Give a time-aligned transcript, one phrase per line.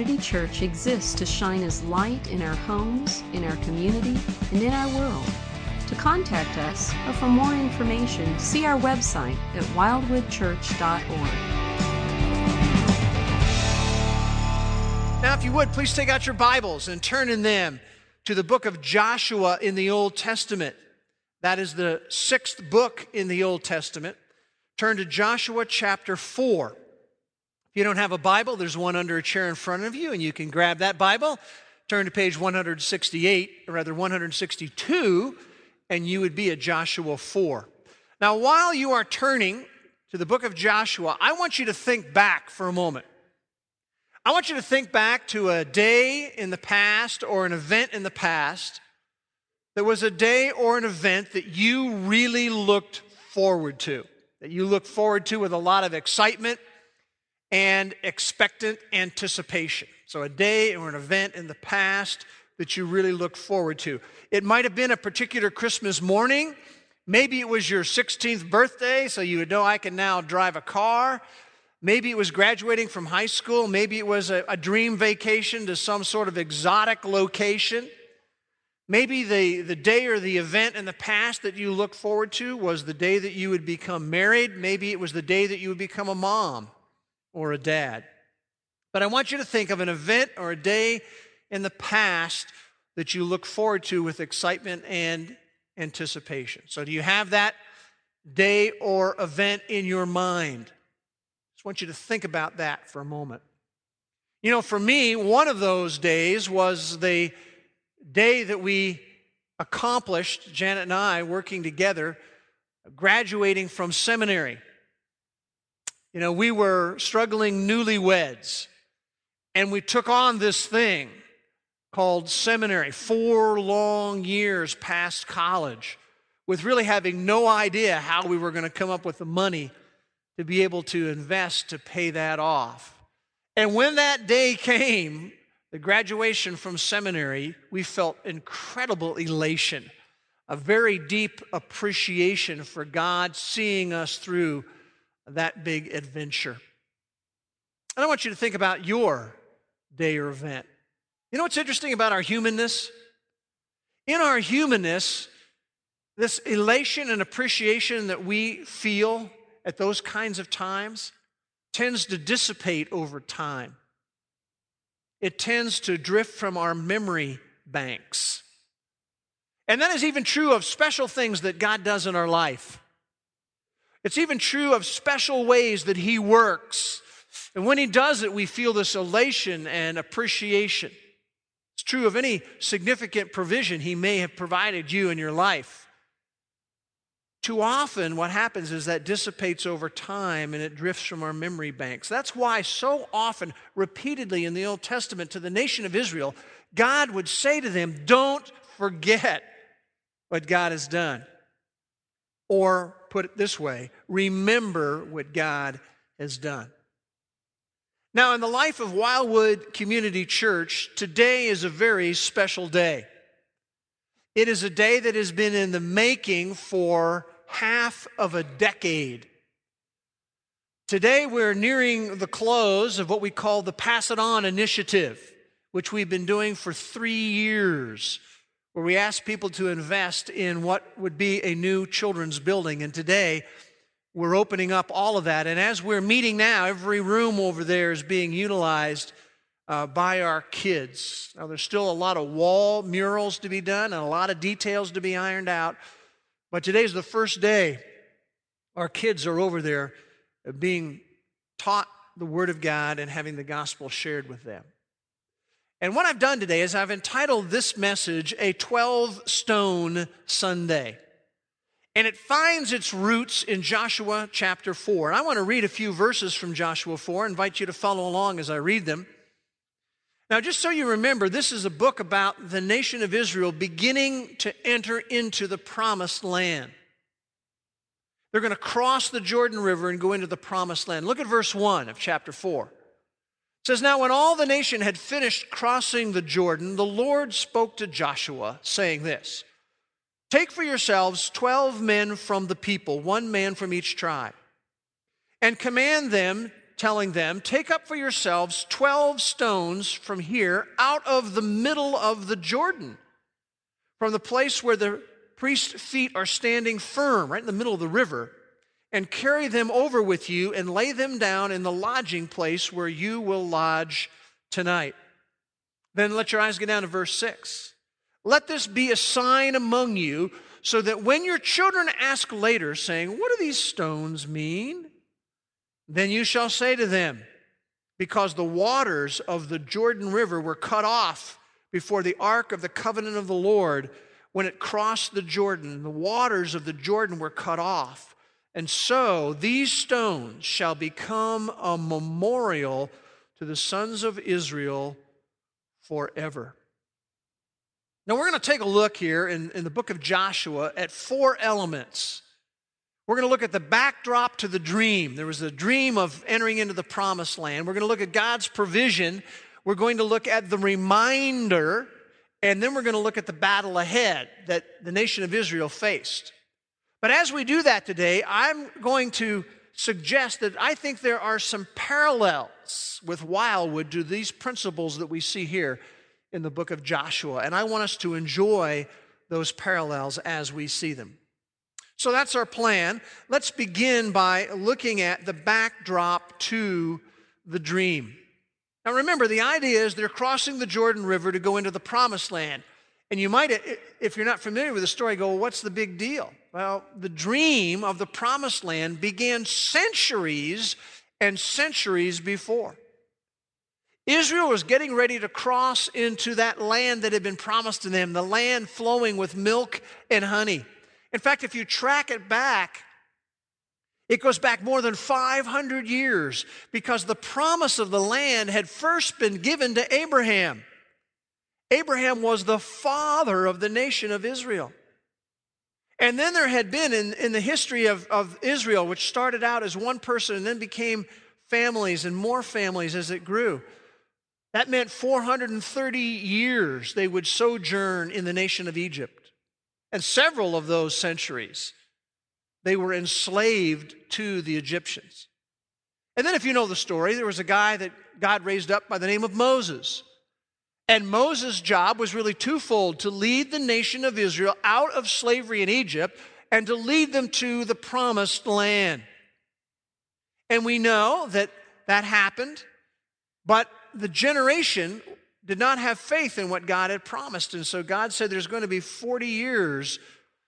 [0.00, 4.18] Community Church exists to shine as light in our homes, in our community,
[4.50, 5.26] and in our world.
[5.88, 11.30] To contact us or for more information, see our website at wildwoodchurch.org.
[15.22, 17.78] Now, if you would, please take out your Bibles and turn in them
[18.24, 20.76] to the book of Joshua in the Old Testament.
[21.42, 24.16] That is the sixth book in the Old Testament.
[24.78, 26.74] Turn to Joshua chapter 4.
[27.70, 30.12] If you don't have a Bible, there's one under a chair in front of you,
[30.12, 31.38] and you can grab that Bible.
[31.88, 35.38] Turn to page 168, or rather 162,
[35.88, 37.68] and you would be at Joshua 4.
[38.20, 39.64] Now, while you are turning
[40.10, 43.06] to the book of Joshua, I want you to think back for a moment.
[44.24, 47.92] I want you to think back to a day in the past or an event
[47.92, 48.80] in the past
[49.76, 54.04] that was a day or an event that you really looked forward to,
[54.40, 56.58] that you looked forward to with a lot of excitement
[57.52, 59.88] and expectant anticipation.
[60.06, 62.24] So, a day or an event in the past
[62.58, 64.00] that you really look forward to.
[64.30, 66.54] It might have been a particular Christmas morning.
[67.06, 70.60] Maybe it was your 16th birthday, so you would know I can now drive a
[70.60, 71.22] car.
[71.80, 73.66] Maybe it was graduating from high school.
[73.66, 77.88] Maybe it was a, a dream vacation to some sort of exotic location.
[78.88, 82.56] Maybe the, the day or the event in the past that you look forward to
[82.56, 84.56] was the day that you would become married.
[84.58, 86.68] Maybe it was the day that you would become a mom
[87.32, 88.04] or a dad.
[88.92, 91.00] But I want you to think of an event or a day
[91.50, 92.46] in the past
[92.96, 95.36] that you look forward to with excitement and
[95.76, 96.62] anticipation.
[96.66, 97.54] So, do you have that
[98.32, 100.66] day or event in your mind?
[100.66, 103.42] I just want you to think about that for a moment.
[104.42, 107.30] You know, for me, one of those days was the
[108.10, 109.00] day that we
[109.58, 112.16] accomplished, Janet and I working together,
[112.96, 114.58] graduating from seminary.
[116.12, 118.66] You know, we were struggling newlyweds,
[119.54, 121.08] and we took on this thing
[121.92, 125.98] called seminary, four long years past college,
[126.46, 129.70] with really having no idea how we were going to come up with the money
[130.36, 132.96] to be able to invest to pay that off.
[133.56, 135.32] And when that day came,
[135.70, 139.90] the graduation from seminary, we felt incredible elation,
[140.48, 144.64] a very deep appreciation for God seeing us through
[145.26, 146.56] that big adventure.
[147.96, 149.34] And I want you to think about your
[149.96, 150.66] day or event.
[151.32, 152.90] You know what's interesting about our humanness?
[154.06, 155.28] In our humanness,
[156.16, 159.30] this elation and appreciation that we feel
[159.64, 161.12] at those kinds of times
[161.72, 163.76] tends to dissipate over time.
[165.20, 168.42] It tends to drift from our memory banks.
[169.68, 172.82] And that is even true of special things that God does in our life.
[174.02, 177.02] It's even true of special ways that He works.
[177.54, 180.90] And when He does it, we feel this elation and appreciation.
[181.74, 185.86] It's true of any significant provision He may have provided you in your life.
[187.42, 191.70] Too often, what happens is that dissipates over time and it drifts from our memory
[191.70, 192.06] banks.
[192.06, 196.34] That's why, so often, repeatedly in the Old Testament to the nation of Israel,
[196.74, 198.46] God would say to them, Don't
[198.76, 199.42] forget
[200.28, 201.24] what God has done.
[202.48, 205.80] Or put it this way remember what God
[206.18, 206.70] has done.
[208.12, 213.06] Now, in the life of Wildwood Community Church, today is a very special day.
[214.34, 219.28] It is a day that has been in the making for half of a decade.
[220.88, 225.20] Today, we're nearing the close of what we call the Pass It On initiative,
[225.70, 228.18] which we've been doing for three years
[228.72, 232.82] where we ask people to invest in what would be a new children's building.
[232.82, 233.42] And today,
[234.14, 235.46] we're opening up all of that.
[235.46, 239.12] And as we're meeting now, every room over there is being utilized
[239.68, 241.32] uh, by our kids.
[241.36, 244.40] Now, there's still a lot of wall murals to be done and a lot of
[244.40, 245.76] details to be ironed out.
[246.50, 247.78] But today's the first day
[248.74, 249.92] our kids are over there
[250.58, 251.00] being
[251.58, 251.86] taught
[252.16, 254.64] the Word of God and having the gospel shared with them.
[255.80, 260.98] And what I've done today is I've entitled this message a 12 Stone Sunday.
[261.94, 265.10] And it finds its roots in Joshua chapter 4.
[265.10, 267.72] And I want to read a few verses from Joshua 4, I invite you to
[267.72, 269.06] follow along as I read them.
[270.28, 274.36] Now, just so you remember, this is a book about the nation of Israel beginning
[274.38, 276.70] to enter into the promised land.
[278.30, 281.04] They're going to cross the Jordan River and go into the promised land.
[281.04, 282.72] Look at verse 1 of chapter 4.
[283.66, 287.86] Says, Now when all the nation had finished crossing the Jordan, the Lord spoke to
[287.86, 289.44] Joshua, saying this
[290.30, 294.34] Take for yourselves twelve men from the people, one man from each tribe,
[295.42, 301.34] and command them telling them, Take up for yourselves 12 stones from here out of
[301.34, 302.96] the middle of the Jordan,
[303.98, 305.02] from the place where the
[305.36, 308.32] priest's feet are standing firm, right in the middle of the river,
[308.92, 312.88] and carry them over with you and lay them down in the lodging place where
[312.88, 314.10] you will lodge
[314.50, 314.94] tonight.
[315.94, 317.74] Then let your eyes get down to verse 6.
[318.24, 320.30] Let this be a sign among you,
[320.62, 324.86] so that when your children ask later, saying, What do these stones mean?
[325.88, 327.22] Then you shall say to them,
[327.98, 331.38] Because the waters of the Jordan River were cut off
[331.72, 333.90] before the ark of the covenant of the Lord
[334.32, 338.09] when it crossed the Jordan, the waters of the Jordan were cut off.
[338.54, 342.90] And so these stones shall become a memorial
[343.38, 344.96] to the sons of Israel
[345.82, 346.54] forever.
[348.06, 350.90] Now, we're going to take a look here in, in the book of Joshua at
[350.90, 352.22] four elements.
[353.06, 355.14] We're going to look at the backdrop to the dream.
[355.14, 357.66] There was a dream of entering into the promised land.
[357.66, 359.22] We're going to look at God's provision.
[359.64, 361.86] We're going to look at the reminder.
[362.42, 365.68] And then we're going to look at the battle ahead that the nation of Israel
[365.68, 366.32] faced.
[367.00, 371.38] But as we do that today, I'm going to suggest that I think there are
[371.38, 375.80] some parallels with Wildwood to these principles that we see here
[376.32, 377.38] in the book of Joshua.
[377.38, 378.86] And I want us to enjoy
[379.30, 381.16] those parallels as we see them.
[381.96, 383.00] So that's our plan.
[383.28, 387.00] Let's begin by looking at the backdrop to
[387.46, 388.16] the dream.
[388.84, 392.32] Now remember, the idea is they're crossing the Jordan River to go into the promised
[392.32, 392.62] land.
[393.10, 393.50] And you might,
[394.00, 396.32] if you're not familiar with the story, go, well, what's the big deal?
[396.52, 400.76] Well, the dream of the promised land began centuries
[401.20, 402.76] and centuries before.
[404.06, 408.12] Israel was getting ready to cross into that land that had been promised to them,
[408.12, 409.80] the land flowing with milk
[410.10, 410.64] and honey.
[411.12, 412.82] In fact, if you track it back,
[414.08, 419.18] it goes back more than 500 years because the promise of the land had first
[419.18, 420.64] been given to Abraham.
[421.70, 424.72] Abraham was the father of the nation of Israel.
[426.00, 429.62] And then there had been in, in the history of, of Israel, which started out
[429.62, 431.04] as one person and then became
[431.50, 433.60] families and more families as it grew.
[434.52, 439.28] That meant 430 years they would sojourn in the nation of Egypt.
[439.92, 441.72] And several of those centuries,
[442.64, 445.28] they were enslaved to the Egyptians.
[446.16, 448.88] And then, if you know the story, there was a guy that God raised up
[448.88, 450.02] by the name of Moses.
[450.90, 455.62] And Moses' job was really twofold to lead the nation of Israel out of slavery
[455.62, 456.18] in Egypt
[456.50, 459.04] and to lead them to the promised land.
[460.48, 461.52] And we know that
[461.86, 462.64] that happened,
[463.46, 465.00] but the generation
[465.44, 467.54] did not have faith in what God had promised.
[467.54, 470.00] And so God said there's going to be 40 years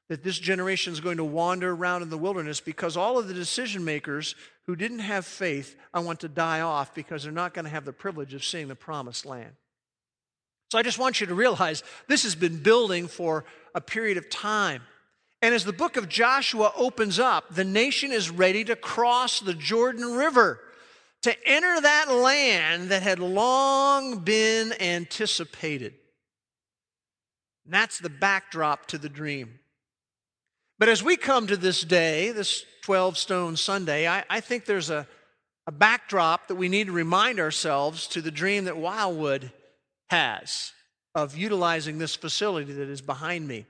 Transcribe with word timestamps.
that 0.09 0.25
this 0.25 0.41
generation 0.41 0.93
is 0.93 0.99
going 0.99 1.19
to 1.19 1.25
wander 1.25 1.71
around 1.71 2.03
in 2.03 2.11
the 2.11 2.19
wilderness 2.19 2.61
because 2.61 2.97
all 2.97 3.17
of 3.17 3.29
the 3.29 3.35
decision 3.35 3.85
makers 3.85 4.35
who 4.67 4.75
didn't 4.75 4.99
have 4.99 5.25
faith, 5.25 5.77
I 5.95 6.01
want 6.01 6.19
to 6.19 6.29
die 6.29 6.63
off 6.63 6.97
because 6.97 7.23
they're 7.23 7.31
not 7.31 7.55
going 7.55 7.65
to 7.65 7.71
have 7.71 7.85
the 7.85 7.93
privilege 7.93 8.35
of 8.35 8.43
seeing 8.43 8.67
the 8.67 8.75
promised 8.75 9.25
land. 9.25 9.53
So 10.73 10.79
I 10.79 10.83
just 10.83 10.99
want 10.99 11.21
you 11.21 11.27
to 11.27 11.35
realize 11.35 11.83
this 12.09 12.23
has 12.23 12.35
been 12.35 12.63
building 12.63 13.07
for 13.07 13.45
a 13.75 13.81
period 13.83 14.17
of 14.17 14.31
time. 14.31 14.81
And 15.43 15.55
as 15.55 15.67
the 15.67 15.73
book 15.75 15.99
of 15.99 16.09
Joshua 16.09 16.73
opens 16.75 17.19
up, 17.19 17.55
the 17.55 17.63
nation 17.63 18.11
is 18.11 18.31
ready 18.31 18.65
to 18.65 18.75
cross 18.75 19.41
the 19.41 19.53
Jordan 19.53 20.15
River 20.15 20.59
to 21.25 21.47
enter 21.47 21.79
that 21.79 22.11
land 22.11 22.89
that 22.89 23.03
had 23.03 23.19
long 23.19 24.21
been 24.21 24.73
anticipated. 24.81 25.93
And 27.67 27.75
that's 27.75 27.99
the 27.99 28.09
backdrop 28.09 28.87
to 28.87 28.97
the 28.97 29.11
dream. 29.11 29.59
But 30.79 30.89
as 30.89 31.03
we 31.03 31.19
come 31.19 31.49
to 31.49 31.57
this 31.59 31.83
day, 31.83 32.33
this 32.33 32.65
12 32.81 33.19
Stone 33.19 33.57
Sunday, 33.57 34.09
I, 34.09 34.25
I 34.31 34.41
think 34.41 34.65
there's 34.65 34.89
a, 34.89 35.07
a 35.67 35.73
backdrop 35.73 36.49
that 36.49 36.55
we 36.55 36.71
need 36.71 36.87
to 36.87 36.95
remind 36.95 37.41
ourselves 37.41 38.07
to 38.07 38.23
the 38.23 38.31
dream 38.31 38.65
that 38.65 38.79
Wildwood 38.79 39.53
has 40.13 40.73
of 41.15 41.35
utilizing 41.39 41.97
this 41.97 42.15
facility 42.15 42.71
that 42.75 42.89
is 42.91 43.01
behind 43.01 43.49
me. 43.49 43.65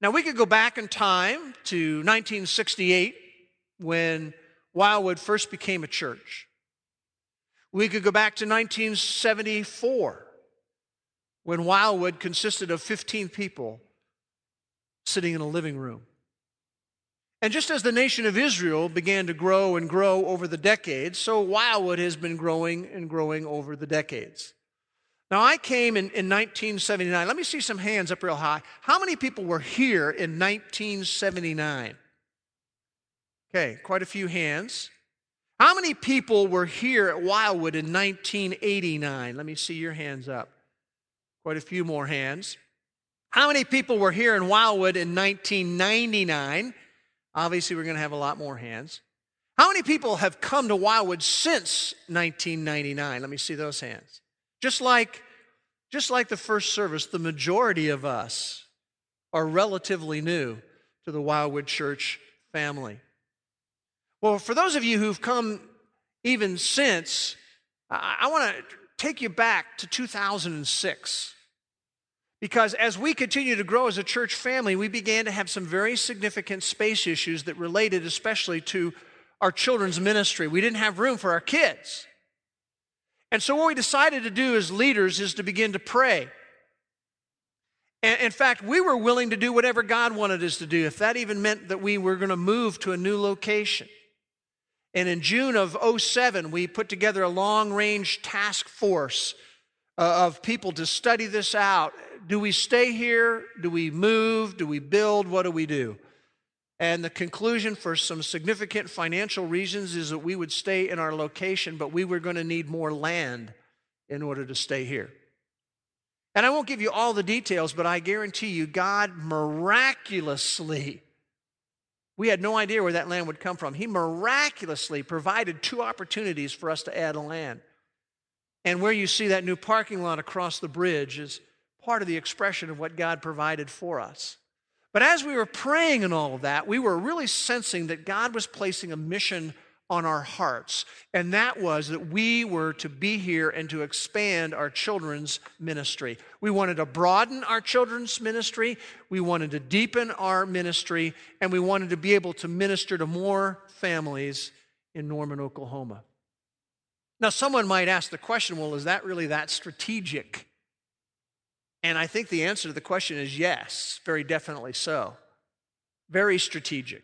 Now, 0.00 0.10
we 0.10 0.24
could 0.24 0.36
go 0.36 0.46
back 0.46 0.78
in 0.78 0.88
time 0.88 1.54
to 1.64 1.98
1968 1.98 3.14
when 3.78 4.34
Wildwood 4.74 5.20
first 5.20 5.52
became 5.52 5.84
a 5.84 5.86
church. 5.86 6.48
We 7.70 7.88
could 7.88 8.02
go 8.02 8.10
back 8.10 8.34
to 8.36 8.46
1974 8.46 10.26
when 11.44 11.64
Wildwood 11.64 12.18
consisted 12.18 12.72
of 12.72 12.82
15 12.82 13.28
people 13.28 13.80
sitting 15.06 15.34
in 15.34 15.40
a 15.40 15.46
living 15.46 15.78
room. 15.78 16.02
And 17.40 17.52
just 17.52 17.70
as 17.70 17.84
the 17.84 17.92
nation 17.92 18.26
of 18.26 18.36
Israel 18.36 18.88
began 18.88 19.28
to 19.28 19.34
grow 19.34 19.76
and 19.76 19.88
grow 19.88 20.26
over 20.26 20.48
the 20.48 20.56
decades, 20.56 21.20
so 21.20 21.40
Wildwood 21.40 22.00
has 22.00 22.16
been 22.16 22.36
growing 22.36 22.88
and 22.92 23.08
growing 23.08 23.46
over 23.46 23.76
the 23.76 23.86
decades. 23.86 24.52
Now, 25.32 25.40
I 25.40 25.56
came 25.56 25.96
in, 25.96 26.10
in 26.10 26.28
1979. 26.28 27.26
Let 27.26 27.36
me 27.38 27.42
see 27.42 27.62
some 27.62 27.78
hands 27.78 28.12
up 28.12 28.22
real 28.22 28.36
high. 28.36 28.60
How 28.82 28.98
many 28.98 29.16
people 29.16 29.44
were 29.44 29.60
here 29.60 30.10
in 30.10 30.38
1979? 30.38 31.94
Okay, 33.48 33.78
quite 33.82 34.02
a 34.02 34.06
few 34.06 34.26
hands. 34.26 34.90
How 35.58 35.74
many 35.74 35.94
people 35.94 36.48
were 36.48 36.66
here 36.66 37.08
at 37.08 37.22
Wildwood 37.22 37.76
in 37.76 37.90
1989? 37.90 39.34
Let 39.34 39.46
me 39.46 39.54
see 39.54 39.72
your 39.72 39.94
hands 39.94 40.28
up. 40.28 40.50
Quite 41.44 41.56
a 41.56 41.62
few 41.62 41.82
more 41.82 42.06
hands. 42.06 42.58
How 43.30 43.46
many 43.46 43.64
people 43.64 43.98
were 43.98 44.12
here 44.12 44.36
in 44.36 44.48
Wildwood 44.48 44.98
in 44.98 45.14
1999? 45.14 46.74
Obviously, 47.34 47.74
we're 47.74 47.84
going 47.84 47.96
to 47.96 48.02
have 48.02 48.12
a 48.12 48.16
lot 48.16 48.36
more 48.36 48.58
hands. 48.58 49.00
How 49.56 49.68
many 49.68 49.82
people 49.82 50.16
have 50.16 50.42
come 50.42 50.68
to 50.68 50.76
Wildwood 50.76 51.22
since 51.22 51.94
1999? 52.08 53.22
Let 53.22 53.30
me 53.30 53.38
see 53.38 53.54
those 53.54 53.80
hands. 53.80 54.21
Just 54.62 54.80
like, 54.80 55.22
just 55.90 56.10
like 56.10 56.28
the 56.28 56.36
first 56.36 56.72
service, 56.72 57.06
the 57.06 57.18
majority 57.18 57.88
of 57.88 58.04
us 58.04 58.64
are 59.32 59.46
relatively 59.46 60.20
new 60.20 60.58
to 61.04 61.12
the 61.12 61.20
Wildwood 61.20 61.66
Church 61.66 62.20
family. 62.52 63.00
Well, 64.20 64.38
for 64.38 64.54
those 64.54 64.76
of 64.76 64.84
you 64.84 64.98
who've 64.98 65.20
come 65.20 65.60
even 66.22 66.56
since, 66.56 67.34
I, 67.90 68.18
I 68.20 68.30
want 68.30 68.54
to 68.56 68.64
take 68.96 69.20
you 69.20 69.28
back 69.28 69.78
to 69.78 69.86
2006. 69.88 71.34
Because 72.40 72.74
as 72.74 72.98
we 72.98 73.14
continue 73.14 73.56
to 73.56 73.64
grow 73.64 73.86
as 73.86 73.98
a 73.98 74.04
church 74.04 74.34
family, 74.34 74.76
we 74.76 74.88
began 74.88 75.24
to 75.24 75.30
have 75.30 75.48
some 75.50 75.64
very 75.64 75.96
significant 75.96 76.62
space 76.62 77.06
issues 77.06 77.44
that 77.44 77.56
related 77.56 78.04
especially 78.04 78.60
to 78.62 78.92
our 79.40 79.52
children's 79.52 79.98
ministry. 79.98 80.46
We 80.46 80.60
didn't 80.60 80.78
have 80.78 80.98
room 80.98 81.18
for 81.18 81.32
our 81.32 81.40
kids. 81.40 82.06
And 83.32 83.42
so, 83.42 83.56
what 83.56 83.68
we 83.68 83.74
decided 83.74 84.24
to 84.24 84.30
do 84.30 84.56
as 84.56 84.70
leaders 84.70 85.18
is 85.18 85.34
to 85.34 85.42
begin 85.42 85.72
to 85.72 85.78
pray. 85.78 86.28
And 88.02 88.20
in 88.20 88.30
fact, 88.30 88.62
we 88.62 88.78
were 88.78 88.96
willing 88.96 89.30
to 89.30 89.38
do 89.38 89.54
whatever 89.54 89.82
God 89.82 90.14
wanted 90.14 90.44
us 90.44 90.58
to 90.58 90.66
do, 90.66 90.84
if 90.84 90.98
that 90.98 91.16
even 91.16 91.40
meant 91.40 91.68
that 91.68 91.80
we 91.80 91.96
were 91.96 92.16
going 92.16 92.28
to 92.28 92.36
move 92.36 92.78
to 92.80 92.92
a 92.92 92.96
new 92.98 93.18
location. 93.18 93.88
And 94.92 95.08
in 95.08 95.22
June 95.22 95.56
of 95.56 95.78
07, 95.98 96.50
we 96.50 96.66
put 96.66 96.90
together 96.90 97.22
a 97.22 97.28
long 97.30 97.72
range 97.72 98.20
task 98.20 98.68
force 98.68 99.34
uh, 99.96 100.26
of 100.26 100.42
people 100.42 100.72
to 100.72 100.84
study 100.84 101.24
this 101.24 101.54
out. 101.54 101.94
Do 102.26 102.38
we 102.38 102.52
stay 102.52 102.92
here? 102.92 103.44
Do 103.62 103.70
we 103.70 103.90
move? 103.90 104.58
Do 104.58 104.66
we 104.66 104.78
build? 104.78 105.26
What 105.26 105.44
do 105.44 105.50
we 105.50 105.64
do? 105.64 105.96
And 106.82 107.04
the 107.04 107.10
conclusion, 107.10 107.76
for 107.76 107.94
some 107.94 108.24
significant 108.24 108.90
financial 108.90 109.46
reasons, 109.46 109.94
is 109.94 110.10
that 110.10 110.18
we 110.18 110.34
would 110.34 110.50
stay 110.50 110.88
in 110.88 110.98
our 110.98 111.14
location, 111.14 111.76
but 111.76 111.92
we 111.92 112.04
were 112.04 112.18
going 112.18 112.34
to 112.34 112.42
need 112.42 112.68
more 112.68 112.92
land 112.92 113.54
in 114.08 114.20
order 114.20 114.44
to 114.44 114.56
stay 114.56 114.84
here. 114.84 115.12
And 116.34 116.44
I 116.44 116.50
won't 116.50 116.66
give 116.66 116.82
you 116.82 116.90
all 116.90 117.12
the 117.12 117.22
details, 117.22 117.72
but 117.72 117.86
I 117.86 118.00
guarantee 118.00 118.48
you, 118.48 118.66
God 118.66 119.12
miraculously, 119.16 121.04
we 122.16 122.26
had 122.26 122.42
no 122.42 122.56
idea 122.56 122.82
where 122.82 122.94
that 122.94 123.08
land 123.08 123.28
would 123.28 123.38
come 123.38 123.56
from. 123.56 123.74
He 123.74 123.86
miraculously 123.86 125.04
provided 125.04 125.62
two 125.62 125.82
opportunities 125.82 126.50
for 126.50 126.68
us 126.68 126.82
to 126.82 126.98
add 126.98 127.14
land. 127.14 127.60
And 128.64 128.82
where 128.82 128.90
you 128.90 129.06
see 129.06 129.28
that 129.28 129.44
new 129.44 129.54
parking 129.54 130.02
lot 130.02 130.18
across 130.18 130.58
the 130.58 130.66
bridge 130.66 131.20
is 131.20 131.40
part 131.84 132.02
of 132.02 132.08
the 132.08 132.16
expression 132.16 132.70
of 132.70 132.80
what 132.80 132.96
God 132.96 133.22
provided 133.22 133.70
for 133.70 134.00
us. 134.00 134.36
But 134.92 135.02
as 135.02 135.24
we 135.24 135.34
were 135.34 135.46
praying 135.46 136.04
and 136.04 136.12
all 136.12 136.34
of 136.34 136.42
that, 136.42 136.66
we 136.66 136.78
were 136.78 136.98
really 136.98 137.26
sensing 137.26 137.86
that 137.86 138.04
God 138.04 138.34
was 138.34 138.46
placing 138.46 138.92
a 138.92 138.96
mission 138.96 139.54
on 139.92 140.06
our 140.06 140.22
hearts. 140.22 140.86
And 141.12 141.34
that 141.34 141.60
was 141.60 141.88
that 141.88 142.08
we 142.08 142.46
were 142.46 142.72
to 142.74 142.88
be 142.88 143.18
here 143.18 143.50
and 143.50 143.68
to 143.70 143.82
expand 143.82 144.54
our 144.54 144.70
children's 144.70 145.38
ministry. 145.60 146.16
We 146.40 146.50
wanted 146.50 146.78
to 146.78 146.86
broaden 146.86 147.44
our 147.44 147.60
children's 147.60 148.18
ministry, 148.18 148.78
we 149.10 149.20
wanted 149.20 149.50
to 149.50 149.60
deepen 149.60 150.10
our 150.12 150.46
ministry, 150.46 151.12
and 151.42 151.52
we 151.52 151.58
wanted 151.58 151.90
to 151.90 151.98
be 151.98 152.14
able 152.14 152.32
to 152.34 152.48
minister 152.48 152.96
to 152.96 153.06
more 153.06 153.62
families 153.68 154.50
in 154.94 155.08
Norman, 155.08 155.40
Oklahoma. 155.40 156.04
Now, 157.20 157.28
someone 157.28 157.68
might 157.68 157.88
ask 157.88 158.10
the 158.10 158.18
question 158.18 158.56
well, 158.56 158.74
is 158.74 158.84
that 158.84 159.04
really 159.04 159.26
that 159.26 159.50
strategic? 159.50 160.46
And 161.82 161.98
I 161.98 162.06
think 162.06 162.28
the 162.28 162.44
answer 162.44 162.68
to 162.68 162.74
the 162.74 162.80
question 162.80 163.18
is 163.18 163.38
yes, 163.38 164.00
very 164.04 164.24
definitely 164.24 164.72
so. 164.72 165.16
Very 166.10 166.38
strategic. 166.38 167.02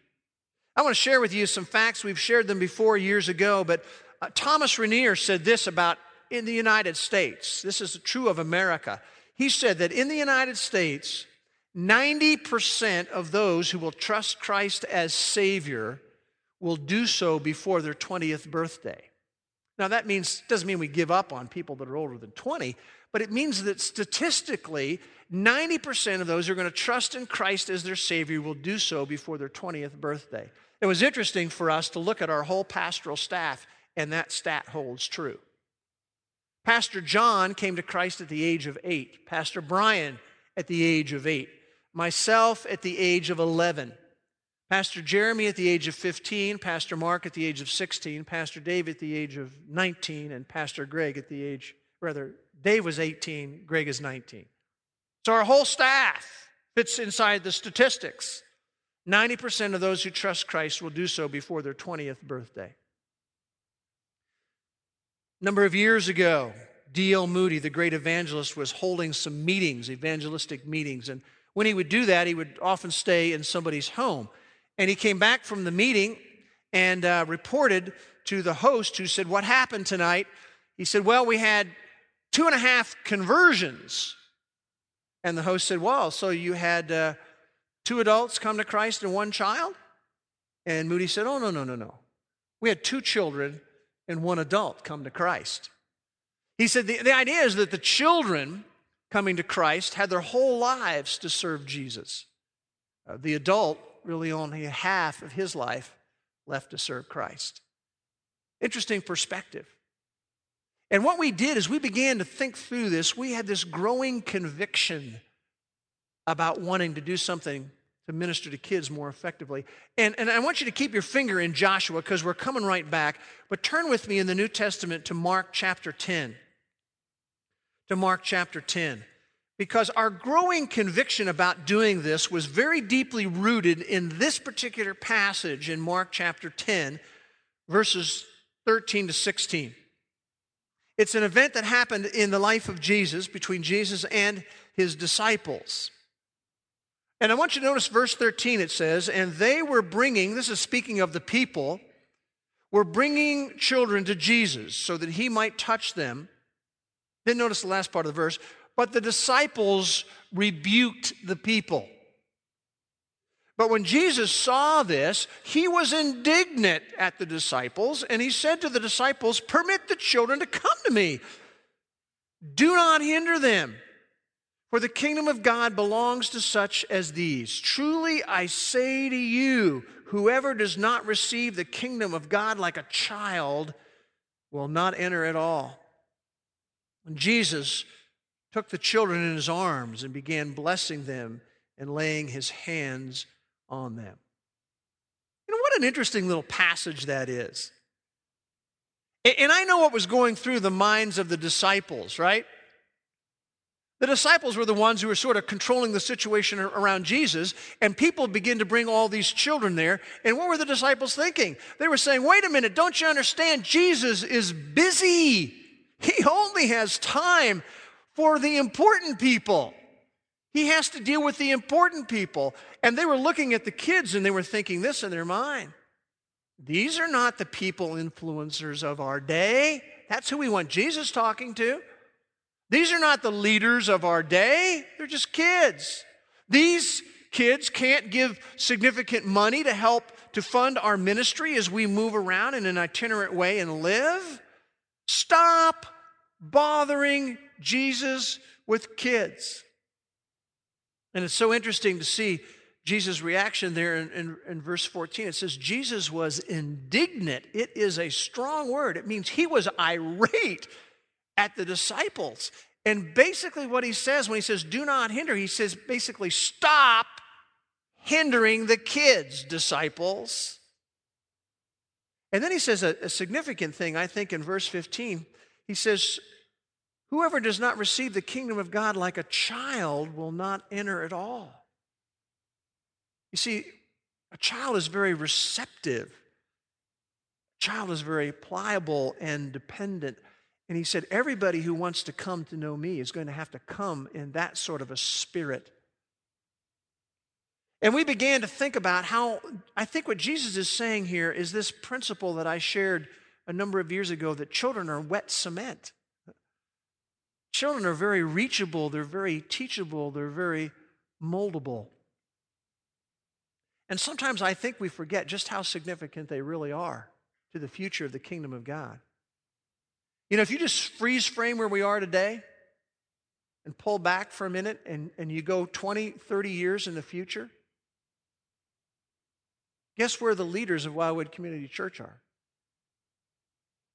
I 0.76 0.82
want 0.82 0.94
to 0.94 1.00
share 1.00 1.20
with 1.20 1.34
you 1.34 1.46
some 1.46 1.64
facts. 1.64 2.04
We've 2.04 2.18
shared 2.18 2.46
them 2.46 2.60
before 2.60 2.96
years 2.96 3.28
ago, 3.28 3.64
but 3.64 3.84
uh, 4.22 4.28
Thomas 4.34 4.78
Rainer 4.78 5.16
said 5.16 5.44
this 5.44 5.66
about 5.66 5.98
in 6.30 6.44
the 6.44 6.52
United 6.52 6.96
States. 6.96 7.62
This 7.62 7.80
is 7.80 7.98
true 8.04 8.28
of 8.28 8.38
America. 8.38 9.00
He 9.34 9.48
said 9.48 9.78
that 9.78 9.92
in 9.92 10.08
the 10.08 10.16
United 10.16 10.56
States, 10.56 11.26
90% 11.76 13.08
of 13.08 13.30
those 13.30 13.70
who 13.70 13.78
will 13.78 13.92
trust 13.92 14.40
Christ 14.40 14.84
as 14.84 15.14
Savior 15.14 16.00
will 16.60 16.76
do 16.76 17.06
so 17.06 17.38
before 17.38 17.80
their 17.82 17.94
20th 17.94 18.50
birthday. 18.50 19.00
Now, 19.78 19.88
that 19.88 20.06
means, 20.06 20.42
doesn't 20.48 20.66
mean 20.66 20.80
we 20.80 20.88
give 20.88 21.10
up 21.10 21.32
on 21.32 21.46
people 21.46 21.76
that 21.76 21.88
are 21.88 21.96
older 21.96 22.18
than 22.18 22.32
20, 22.32 22.74
but 23.12 23.22
it 23.22 23.32
means 23.32 23.64
that 23.64 23.80
statistically, 23.80 25.00
90% 25.32 26.20
of 26.20 26.26
those 26.26 26.46
who 26.46 26.52
are 26.52 26.56
going 26.56 26.68
to 26.68 26.74
trust 26.74 27.14
in 27.14 27.26
Christ 27.26 27.68
as 27.68 27.82
their 27.82 27.96
Savior 27.96 28.40
will 28.40 28.54
do 28.54 28.78
so 28.78 29.04
before 29.04 29.38
their 29.38 29.48
20th 29.48 30.00
birthday. 30.00 30.50
It 30.80 30.86
was 30.86 31.02
interesting 31.02 31.48
for 31.48 31.70
us 31.70 31.88
to 31.90 31.98
look 31.98 32.22
at 32.22 32.30
our 32.30 32.44
whole 32.44 32.64
pastoral 32.64 33.16
staff, 33.16 33.66
and 33.96 34.12
that 34.12 34.32
stat 34.32 34.68
holds 34.68 35.06
true. 35.06 35.38
Pastor 36.64 37.00
John 37.00 37.54
came 37.54 37.76
to 37.76 37.82
Christ 37.82 38.20
at 38.20 38.28
the 38.28 38.44
age 38.44 38.66
of 38.66 38.78
eight, 38.84 39.26
Pastor 39.26 39.60
Brian 39.60 40.18
at 40.56 40.66
the 40.66 40.84
age 40.84 41.12
of 41.12 41.26
eight, 41.26 41.48
myself 41.94 42.66
at 42.70 42.82
the 42.82 42.98
age 42.98 43.30
of 43.30 43.38
11. 43.38 43.92
Pastor 44.70 45.00
Jeremy 45.00 45.46
at 45.46 45.56
the 45.56 45.68
age 45.68 45.88
of 45.88 45.94
15, 45.94 46.58
Pastor 46.58 46.96
Mark 46.96 47.24
at 47.24 47.32
the 47.32 47.46
age 47.46 47.62
of 47.62 47.70
16, 47.70 48.24
Pastor 48.24 48.60
Dave 48.60 48.88
at 48.88 48.98
the 48.98 49.16
age 49.16 49.36
of 49.38 49.50
19, 49.66 50.30
and 50.30 50.46
Pastor 50.46 50.84
Greg 50.84 51.16
at 51.16 51.30
the 51.30 51.42
age, 51.42 51.74
rather, 52.02 52.34
Dave 52.62 52.84
was 52.84 52.98
18, 52.98 53.62
Greg 53.66 53.88
is 53.88 54.00
19. 54.00 54.46
So 55.24 55.32
our 55.32 55.44
whole 55.44 55.64
staff 55.64 56.48
fits 56.74 56.98
inside 56.98 57.44
the 57.44 57.52
statistics. 57.52 58.42
90% 59.08 59.74
of 59.74 59.80
those 59.80 60.02
who 60.02 60.10
trust 60.10 60.46
Christ 60.46 60.82
will 60.82 60.90
do 60.90 61.06
so 61.06 61.28
before 61.28 61.62
their 61.62 61.74
20th 61.74 62.20
birthday. 62.22 62.74
A 65.40 65.44
number 65.44 65.64
of 65.64 65.74
years 65.74 66.08
ago, 66.08 66.52
D.L. 66.92 67.26
Moody, 67.26 67.58
the 67.58 67.70
great 67.70 67.94
evangelist, 67.94 68.56
was 68.56 68.72
holding 68.72 69.12
some 69.12 69.44
meetings, 69.44 69.90
evangelistic 69.90 70.66
meetings. 70.66 71.08
And 71.08 71.22
when 71.54 71.66
he 71.66 71.74
would 71.74 71.88
do 71.88 72.06
that, 72.06 72.26
he 72.26 72.34
would 72.34 72.58
often 72.60 72.90
stay 72.90 73.32
in 73.32 73.44
somebody's 73.44 73.88
home. 73.88 74.28
And 74.78 74.88
he 74.88 74.96
came 74.96 75.18
back 75.18 75.44
from 75.44 75.64
the 75.64 75.70
meeting 75.70 76.16
and 76.72 77.04
uh, 77.04 77.24
reported 77.28 77.92
to 78.24 78.42
the 78.42 78.54
host 78.54 78.96
who 78.96 79.06
said, 79.06 79.28
What 79.28 79.44
happened 79.44 79.86
tonight? 79.86 80.26
He 80.76 80.84
said, 80.84 81.04
Well, 81.04 81.24
we 81.24 81.38
had 81.38 81.68
two 82.32 82.46
and 82.46 82.54
a 82.54 82.58
half 82.58 82.94
conversions. 83.04 84.16
And 85.24 85.36
the 85.36 85.42
host 85.42 85.66
said, 85.66 85.78
Well, 85.78 86.10
so 86.10 86.30
you 86.30 86.52
had 86.52 86.90
uh, 86.92 87.14
two 87.84 88.00
adults 88.00 88.38
come 88.38 88.58
to 88.58 88.64
Christ 88.64 89.02
and 89.02 89.12
one 89.12 89.30
child? 89.30 89.74
And 90.66 90.88
Moody 90.88 91.06
said, 91.06 91.26
Oh, 91.26 91.38
no, 91.38 91.50
no, 91.50 91.64
no, 91.64 91.74
no. 91.74 91.94
We 92.60 92.68
had 92.68 92.84
two 92.84 93.00
children 93.00 93.60
and 94.06 94.22
one 94.22 94.38
adult 94.38 94.84
come 94.84 95.04
to 95.04 95.10
Christ. 95.10 95.70
He 96.56 96.66
said, 96.66 96.86
The, 96.86 96.98
the 96.98 97.14
idea 97.14 97.40
is 97.40 97.56
that 97.56 97.70
the 97.70 97.78
children 97.78 98.64
coming 99.10 99.36
to 99.36 99.42
Christ 99.42 99.94
had 99.94 100.10
their 100.10 100.20
whole 100.20 100.58
lives 100.58 101.18
to 101.18 101.30
serve 101.30 101.66
Jesus. 101.66 102.26
Uh, 103.08 103.16
the 103.20 103.34
adult 103.34 103.78
really 104.04 104.32
only 104.32 104.64
half 104.64 105.22
of 105.22 105.32
his 105.32 105.54
life 105.54 105.94
left 106.46 106.70
to 106.70 106.78
serve 106.78 107.08
Christ. 107.08 107.60
Interesting 108.60 109.00
perspective. 109.00 109.66
And 110.90 111.04
what 111.04 111.18
we 111.18 111.30
did 111.30 111.56
is 111.56 111.68
we 111.68 111.78
began 111.78 112.18
to 112.18 112.24
think 112.24 112.56
through 112.56 112.90
this. 112.90 113.16
We 113.16 113.32
had 113.32 113.46
this 113.46 113.64
growing 113.64 114.22
conviction 114.22 115.20
about 116.26 116.60
wanting 116.60 116.94
to 116.94 117.00
do 117.00 117.16
something 117.16 117.70
to 118.06 118.12
minister 118.12 118.50
to 118.50 118.56
kids 118.56 118.90
more 118.90 119.08
effectively. 119.08 119.66
And, 119.98 120.14
and 120.18 120.30
I 120.30 120.38
want 120.38 120.60
you 120.60 120.64
to 120.64 120.72
keep 120.72 120.92
your 120.92 121.02
finger 121.02 121.40
in 121.40 121.52
Joshua 121.52 122.00
because 122.00 122.24
we're 122.24 122.34
coming 122.34 122.64
right 122.64 122.90
back. 122.90 123.20
But 123.50 123.62
turn 123.62 123.90
with 123.90 124.08
me 124.08 124.18
in 124.18 124.26
the 124.26 124.34
New 124.34 124.48
Testament 124.48 125.04
to 125.06 125.14
Mark 125.14 125.48
chapter 125.52 125.92
10. 125.92 126.34
To 127.88 127.96
Mark 127.96 128.22
chapter 128.22 128.60
10 128.60 129.04
because 129.58 129.90
our 129.90 130.08
growing 130.08 130.68
conviction 130.68 131.26
about 131.28 131.66
doing 131.66 132.02
this 132.02 132.30
was 132.30 132.46
very 132.46 132.80
deeply 132.80 133.26
rooted 133.26 133.82
in 133.82 134.08
this 134.18 134.38
particular 134.38 134.94
passage 134.94 135.68
in 135.68 135.80
Mark 135.80 136.12
chapter 136.12 136.48
10, 136.48 137.00
verses 137.68 138.24
13 138.66 139.08
to 139.08 139.12
16. 139.12 139.74
It's 140.98 141.14
an 141.14 141.22
event 141.22 141.54
that 141.54 141.64
happened 141.64 142.06
in 142.06 142.30
the 142.30 142.38
life 142.38 142.68
of 142.68 142.80
Jesus, 142.80 143.28
between 143.28 143.62
Jesus 143.62 144.04
and 144.04 144.44
his 144.76 144.96
disciples. 144.96 145.90
And 147.20 147.32
I 147.32 147.36
want 147.36 147.54
you 147.54 147.62
to 147.62 147.66
notice 147.66 147.86
verse 147.86 148.14
13 148.14 148.60
it 148.60 148.70
says, 148.70 149.08
And 149.08 149.32
they 149.32 149.62
were 149.62 149.82
bringing, 149.82 150.34
this 150.34 150.48
is 150.48 150.60
speaking 150.60 151.00
of 151.00 151.12
the 151.12 151.20
people, 151.20 151.80
were 152.70 152.84
bringing 152.84 153.56
children 153.56 154.04
to 154.04 154.14
Jesus 154.14 154.76
so 154.76 154.96
that 154.96 155.10
he 155.10 155.28
might 155.28 155.56
touch 155.56 155.94
them. 155.94 156.28
Then 157.24 157.38
notice 157.38 157.62
the 157.62 157.68
last 157.68 157.92
part 157.92 158.06
of 158.06 158.14
the 158.14 158.20
verse 158.20 158.38
but 158.78 158.92
the 158.92 159.00
disciples 159.00 160.04
rebuked 160.32 161.12
the 161.26 161.34
people. 161.34 161.88
But 163.58 163.70
when 163.70 163.82
Jesus 163.82 164.30
saw 164.30 164.84
this, 164.84 165.26
he 165.42 165.66
was 165.66 165.92
indignant 165.92 166.84
at 166.96 167.18
the 167.18 167.26
disciples, 167.26 168.04
and 168.04 168.22
he 168.22 168.30
said 168.30 168.60
to 168.60 168.68
the 168.68 168.78
disciples, 168.78 169.40
Permit 169.40 169.88
the 169.88 169.96
children 169.96 170.38
to 170.38 170.46
come 170.46 170.78
to 170.86 170.92
me. 170.92 171.18
Do 172.54 172.76
not 172.76 173.00
hinder 173.00 173.40
them, 173.40 173.74
for 174.70 174.78
the 174.78 174.88
kingdom 174.88 175.26
of 175.26 175.42
God 175.42 175.74
belongs 175.74 176.28
to 176.30 176.40
such 176.40 176.86
as 176.88 177.12
these. 177.12 177.58
Truly 177.58 178.22
I 178.22 178.46
say 178.46 179.08
to 179.08 179.16
you, 179.16 179.82
whoever 180.06 180.54
does 180.54 180.78
not 180.78 181.04
receive 181.04 181.56
the 181.56 181.64
kingdom 181.64 182.14
of 182.14 182.28
God 182.28 182.60
like 182.60 182.76
a 182.76 182.86
child 182.88 183.74
will 184.52 184.68
not 184.68 184.96
enter 184.96 185.24
at 185.24 185.34
all. 185.34 185.80
When 187.02 187.16
Jesus 187.16 187.84
took 188.52 188.68
the 188.68 188.78
children 188.78 189.20
in 189.20 189.34
his 189.34 189.48
arms 189.48 190.04
and 190.04 190.12
began 190.12 190.52
blessing 190.52 191.06
them 191.06 191.40
and 191.76 191.92
laying 191.92 192.28
his 192.28 192.50
hands 192.50 193.26
on 193.68 193.96
them. 193.96 194.16
You 195.46 195.54
know, 195.54 195.60
what 195.60 195.78
an 195.78 195.84
interesting 195.84 196.26
little 196.28 196.42
passage 196.42 197.06
that 197.06 197.28
is. 197.28 197.72
And 199.24 199.52
I 199.52 199.64
know 199.64 199.78
what 199.78 199.92
was 199.92 200.06
going 200.06 200.36
through 200.36 200.60
the 200.60 200.70
minds 200.70 201.18
of 201.18 201.28
the 201.28 201.36
disciples, 201.36 202.18
right? 202.18 202.46
The 204.00 204.06
disciples 204.06 204.56
were 204.56 204.64
the 204.64 204.74
ones 204.74 205.02
who 205.02 205.08
were 205.08 205.16
sort 205.16 205.36
of 205.36 205.46
controlling 205.46 205.92
the 205.92 206.00
situation 206.00 206.60
around 206.60 207.04
Jesus, 207.04 207.52
and 207.80 207.96
people 207.96 208.28
begin 208.28 208.60
to 208.60 208.64
bring 208.64 208.88
all 208.88 209.08
these 209.08 209.26
children 209.26 209.74
there. 209.74 210.00
And 210.24 210.38
what 210.38 210.48
were 210.48 210.56
the 210.56 210.64
disciples 210.64 211.16
thinking? 211.16 211.56
They 211.78 211.88
were 211.88 211.96
saying, 211.96 212.22
wait 212.22 212.44
a 212.44 212.48
minute, 212.48 212.76
don't 212.76 212.98
you 213.00 213.08
understand? 213.08 213.64
Jesus 213.64 214.22
is 214.22 214.52
busy. 214.52 215.52
He 215.98 216.24
only 216.24 216.68
has 216.68 216.98
time 216.98 217.64
for 218.14 218.38
the 218.38 218.56
important 218.56 219.18
people. 219.18 219.74
He 220.52 220.66
has 220.68 220.88
to 220.90 221.00
deal 221.00 221.22
with 221.22 221.38
the 221.38 221.50
important 221.50 222.08
people. 222.08 222.54
And 222.82 222.96
they 222.96 223.04
were 223.04 223.16
looking 223.16 223.54
at 223.54 223.64
the 223.64 223.70
kids 223.70 224.14
and 224.14 224.24
they 224.24 224.30
were 224.30 224.42
thinking 224.42 224.82
this 224.82 225.02
in 225.02 225.10
their 225.10 225.24
mind. 225.24 225.72
These 226.58 226.98
are 226.98 227.08
not 227.08 227.38
the 227.38 227.44
people 227.44 227.90
influencers 227.90 228.82
of 228.82 229.00
our 229.00 229.20
day. 229.20 229.82
That's 230.08 230.28
who 230.28 230.38
we 230.38 230.48
want 230.48 230.68
Jesus 230.68 231.12
talking 231.12 231.54
to. 231.54 231.80
These 232.70 232.92
are 232.92 232.98
not 232.98 233.22
the 233.22 233.32
leaders 233.32 233.88
of 233.88 234.04
our 234.04 234.22
day, 234.22 234.84
they're 234.96 235.06
just 235.06 235.32
kids. 235.32 236.04
These 236.48 237.02
kids 237.30 237.70
can't 237.70 238.10
give 238.10 238.38
significant 238.56 239.26
money 239.26 239.62
to 239.64 239.72
help 239.72 240.04
to 240.32 240.42
fund 240.42 240.78
our 240.78 240.96
ministry 240.96 241.56
as 241.56 241.70
we 241.70 241.86
move 241.86 242.14
around 242.14 242.54
in 242.54 242.66
an 242.66 242.78
itinerant 242.78 243.34
way 243.34 243.58
and 243.58 243.82
live. 243.82 244.42
Stop 245.06 245.86
bothering 246.40 247.38
Jesus 247.60 248.38
with 248.66 248.96
kids. 248.96 249.62
And 251.14 251.24
it's 251.24 251.34
so 251.34 251.52
interesting 251.54 251.98
to 251.98 252.04
see 252.04 252.40
Jesus' 252.84 253.20
reaction 253.22 253.74
there 253.74 253.96
in, 253.96 254.10
in, 254.12 254.36
in, 254.48 254.62
verse 254.62 254.84
14. 254.84 255.28
It 255.28 255.34
says, 255.34 255.56
Jesus 255.56 256.10
was 256.10 256.38
indignant. 256.38 257.44
It 257.52 257.76
is 257.76 257.98
a 257.98 258.08
strong 258.08 258.70
word. 258.70 258.96
It 258.96 259.06
means 259.06 259.28
he 259.28 259.46
was 259.46 259.68
irate 259.78 260.68
at 261.36 261.54
the 261.54 261.64
disciples. 261.64 262.50
And 262.86 263.12
basically, 263.14 263.66
what 263.66 263.84
he 263.84 263.92
says 263.92 264.28
when 264.28 264.36
he 264.36 264.42
says, 264.42 264.64
do 264.64 264.86
not 264.86 265.10
hinder, 265.10 265.36
he 265.36 265.46
says 265.46 265.74
basically, 265.74 266.30
stop 266.30 267.06
hindering 267.98 268.66
the 268.66 268.78
kids, 268.78 269.44
disciples. 269.44 270.58
And 272.32 272.42
then 272.42 272.52
he 272.52 272.58
says 272.58 272.82
a, 272.82 272.96
a 273.02 273.08
significant 273.08 273.74
thing, 273.74 273.96
I 273.96 274.06
think, 274.06 274.32
in 274.32 274.42
verse 274.42 274.66
15. 274.66 275.26
He 275.66 275.74
says, 275.74 276.18
Whoever 277.10 277.40
does 277.40 277.58
not 277.58 277.78
receive 277.78 278.12
the 278.12 278.20
kingdom 278.20 278.58
of 278.58 278.70
God 278.70 278.96
like 278.96 279.16
a 279.16 279.22
child 279.22 280.14
will 280.14 280.32
not 280.32 280.64
enter 280.70 281.02
at 281.02 281.12
all. 281.12 281.66
You 283.32 283.36
see, 283.36 283.64
a 284.32 284.36
child 284.36 284.76
is 284.76 284.88
very 284.88 285.14
receptive. 285.14 286.08
A 287.60 287.64
child 287.64 287.90
is 287.90 288.02
very 288.02 288.32
pliable 288.32 289.16
and 289.20 289.52
dependent. 289.52 290.18
And 290.68 290.76
he 290.76 290.84
said, 290.84 291.06
Everybody 291.10 291.60
who 291.60 291.74
wants 291.74 292.02
to 292.04 292.12
come 292.12 292.44
to 292.46 292.56
know 292.56 292.76
me 292.76 293.00
is 293.00 293.10
going 293.10 293.26
to 293.26 293.32
have 293.32 293.50
to 293.52 293.58
come 293.58 294.08
in 294.12 294.32
that 294.32 294.58
sort 294.58 294.82
of 294.82 294.90
a 294.90 294.96
spirit. 294.96 295.70
And 297.80 297.94
we 297.94 298.04
began 298.04 298.40
to 298.40 298.46
think 298.46 298.76
about 298.76 299.04
how, 299.04 299.40
I 299.76 299.84
think 299.84 300.08
what 300.08 300.18
Jesus 300.18 300.56
is 300.56 300.68
saying 300.68 301.06
here 301.06 301.30
is 301.30 301.52
this 301.52 301.70
principle 301.70 302.34
that 302.34 302.46
I 302.46 302.58
shared 302.58 303.08
a 303.46 303.52
number 303.52 303.78
of 303.80 303.92
years 303.92 304.10
ago 304.10 304.34
that 304.34 304.50
children 304.50 304.90
are 304.90 305.00
wet 305.00 305.30
cement. 305.30 305.92
Children 307.52 307.86
are 307.86 307.94
very 307.94 308.22
reachable, 308.22 308.90
they're 308.90 309.04
very 309.04 309.40
teachable, 309.40 310.10
they're 310.10 310.28
very 310.28 310.70
moldable. 311.22 311.86
And 313.88 313.98
sometimes 313.98 314.42
I 314.42 314.54
think 314.54 314.76
we 314.78 314.88
forget 314.88 315.26
just 315.26 315.48
how 315.48 315.62
significant 315.62 316.28
they 316.28 316.42
really 316.42 316.72
are 316.72 317.08
to 317.52 317.58
the 317.58 317.68
future 317.68 318.04
of 318.04 318.12
the 318.12 318.18
kingdom 318.18 318.52
of 318.52 318.64
God. 318.64 318.98
You 320.30 320.36
know, 320.36 320.42
if 320.42 320.50
you 320.50 320.58
just 320.58 320.90
freeze 320.92 321.24
frame 321.24 321.56
where 321.56 321.68
we 321.68 321.80
are 321.80 322.00
today 322.00 322.42
and 323.64 323.76
pull 323.76 323.98
back 323.98 324.30
for 324.30 324.46
a 324.46 324.50
minute 324.50 324.80
and, 324.84 325.10
and 325.16 325.32
you 325.32 325.40
go 325.40 325.64
20, 325.64 326.10
30 326.10 326.50
years 326.50 326.86
in 326.86 326.94
the 326.94 327.02
future, 327.02 327.50
guess 329.96 330.20
where 330.20 330.34
the 330.34 330.44
leaders 330.44 330.84
of 330.84 330.94
Wildwood 330.94 331.32
Community 331.32 331.66
Church 331.66 331.98
are? 331.98 332.20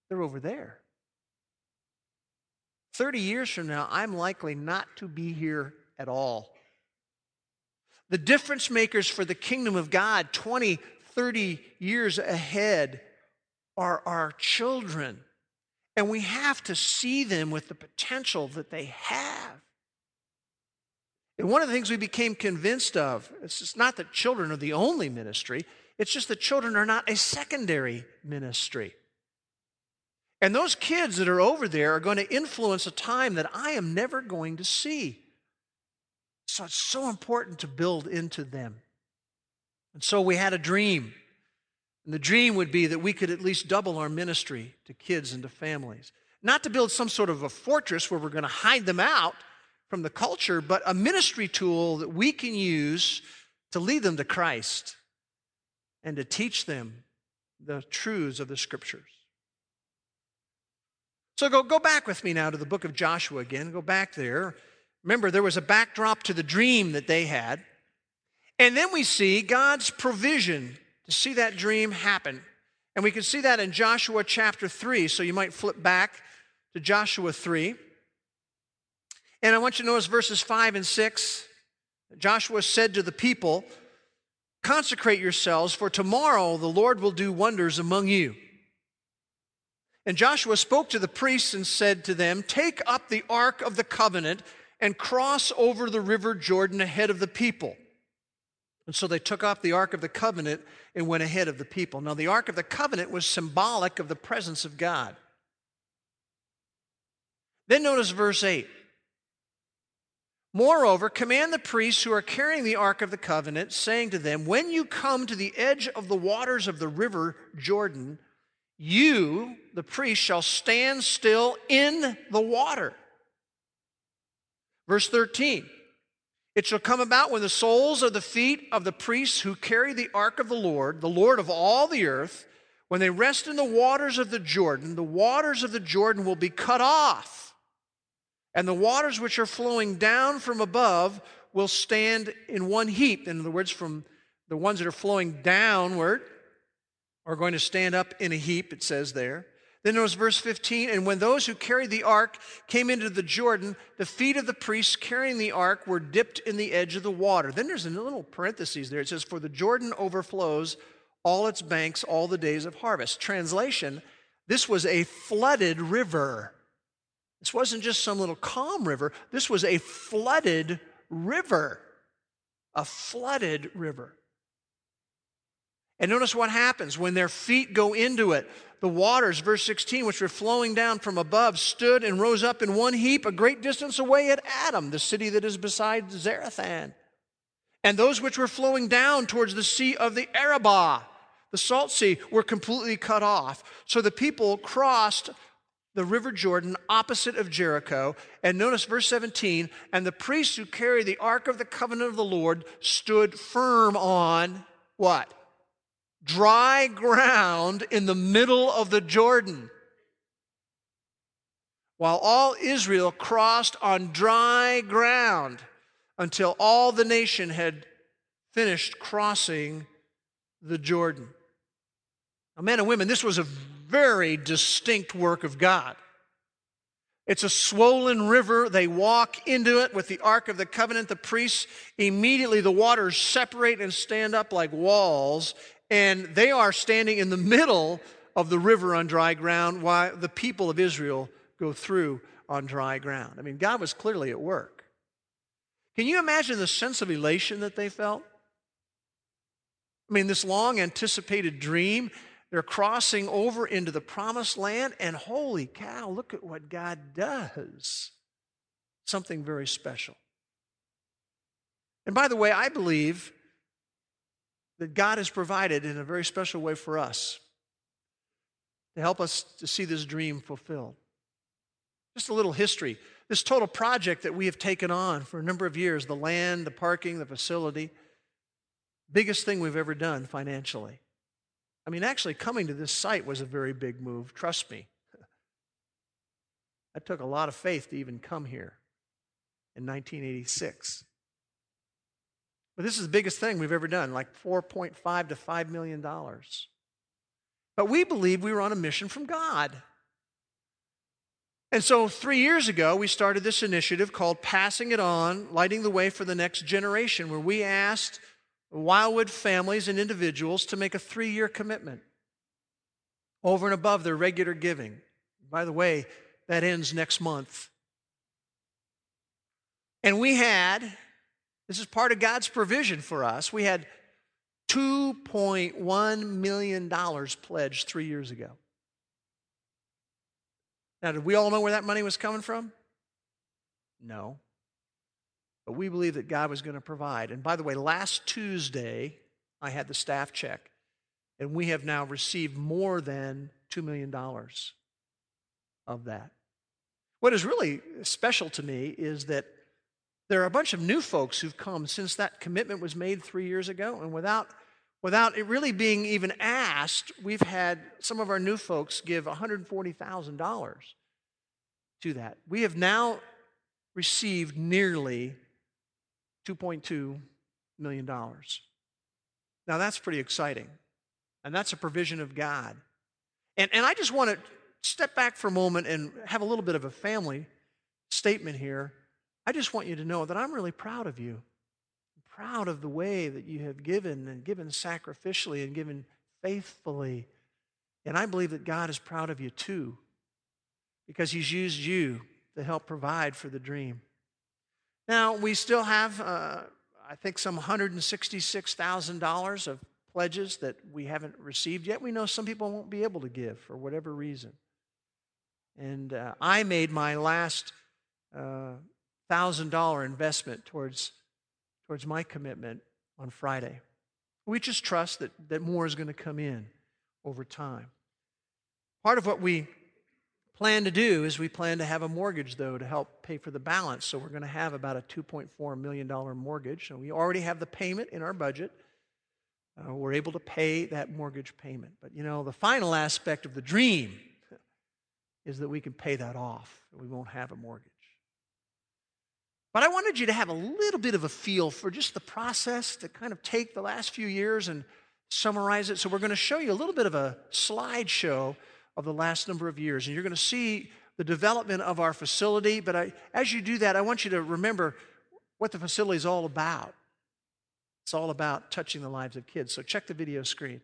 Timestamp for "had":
40.35-40.51, 67.25-67.61, 217.49-217.85, 320.35-320.95, 323.63-323.85, 339.69-339.87, 357.43-357.77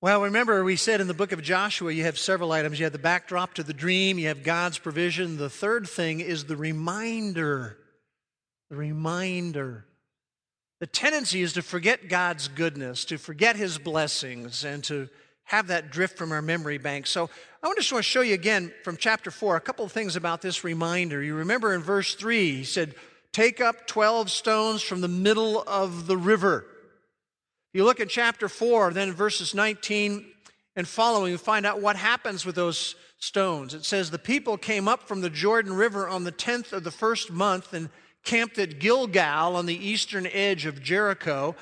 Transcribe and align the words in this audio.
Well, 0.00 0.22
remember, 0.22 0.62
we 0.62 0.76
said 0.76 1.00
in 1.00 1.08
the 1.08 1.14
book 1.14 1.32
of 1.32 1.42
Joshua, 1.42 1.90
you 1.90 2.04
have 2.04 2.18
several 2.18 2.52
items. 2.52 2.78
You 2.78 2.84
have 2.84 2.92
the 2.92 3.00
backdrop 3.00 3.54
to 3.54 3.64
the 3.64 3.72
dream, 3.72 4.16
you 4.16 4.28
have 4.28 4.44
God's 4.44 4.78
provision. 4.78 5.38
The 5.38 5.50
third 5.50 5.88
thing 5.88 6.20
is 6.20 6.44
the 6.44 6.56
reminder. 6.56 7.76
The 8.70 8.76
reminder. 8.76 9.86
The 10.78 10.86
tendency 10.86 11.42
is 11.42 11.54
to 11.54 11.62
forget 11.62 12.08
God's 12.08 12.46
goodness, 12.46 13.06
to 13.06 13.18
forget 13.18 13.56
His 13.56 13.76
blessings, 13.76 14.64
and 14.64 14.84
to 14.84 15.08
have 15.42 15.66
that 15.66 15.90
drift 15.90 16.16
from 16.16 16.30
our 16.30 16.42
memory 16.42 16.78
bank. 16.78 17.08
So 17.08 17.28
I 17.60 17.74
just 17.74 17.90
want 17.90 18.04
to 18.04 18.08
show 18.08 18.20
you 18.20 18.34
again 18.34 18.72
from 18.84 18.98
chapter 18.98 19.32
4 19.32 19.56
a 19.56 19.60
couple 19.60 19.84
of 19.84 19.90
things 19.90 20.14
about 20.14 20.42
this 20.42 20.62
reminder. 20.62 21.20
You 21.20 21.34
remember 21.34 21.74
in 21.74 21.82
verse 21.82 22.14
3, 22.14 22.58
he 22.58 22.64
said, 22.64 22.94
Take 23.32 23.60
up 23.60 23.88
12 23.88 24.30
stones 24.30 24.80
from 24.80 25.00
the 25.00 25.08
middle 25.08 25.60
of 25.66 26.06
the 26.06 26.16
river. 26.16 26.66
You 27.72 27.84
look 27.84 28.00
at 28.00 28.08
chapter 28.08 28.48
4, 28.48 28.92
then 28.92 29.12
verses 29.12 29.54
19 29.54 30.24
and 30.74 30.88
following, 30.88 31.32
you 31.32 31.38
find 31.38 31.66
out 31.66 31.82
what 31.82 31.96
happens 31.96 32.46
with 32.46 32.54
those 32.54 32.94
stones. 33.18 33.74
It 33.74 33.84
says, 33.84 34.10
The 34.10 34.18
people 34.18 34.56
came 34.56 34.88
up 34.88 35.06
from 35.06 35.20
the 35.20 35.30
Jordan 35.30 35.72
River 35.72 36.08
on 36.08 36.24
the 36.24 36.32
10th 36.32 36.72
of 36.72 36.84
the 36.84 36.90
first 36.90 37.30
month 37.30 37.72
and 37.72 37.90
camped 38.24 38.58
at 38.58 38.78
Gilgal 38.78 39.56
on 39.56 39.66
the 39.66 39.76
eastern 39.76 40.26
edge 40.26 40.66
of 40.66 40.82
Jericho. 40.82 41.56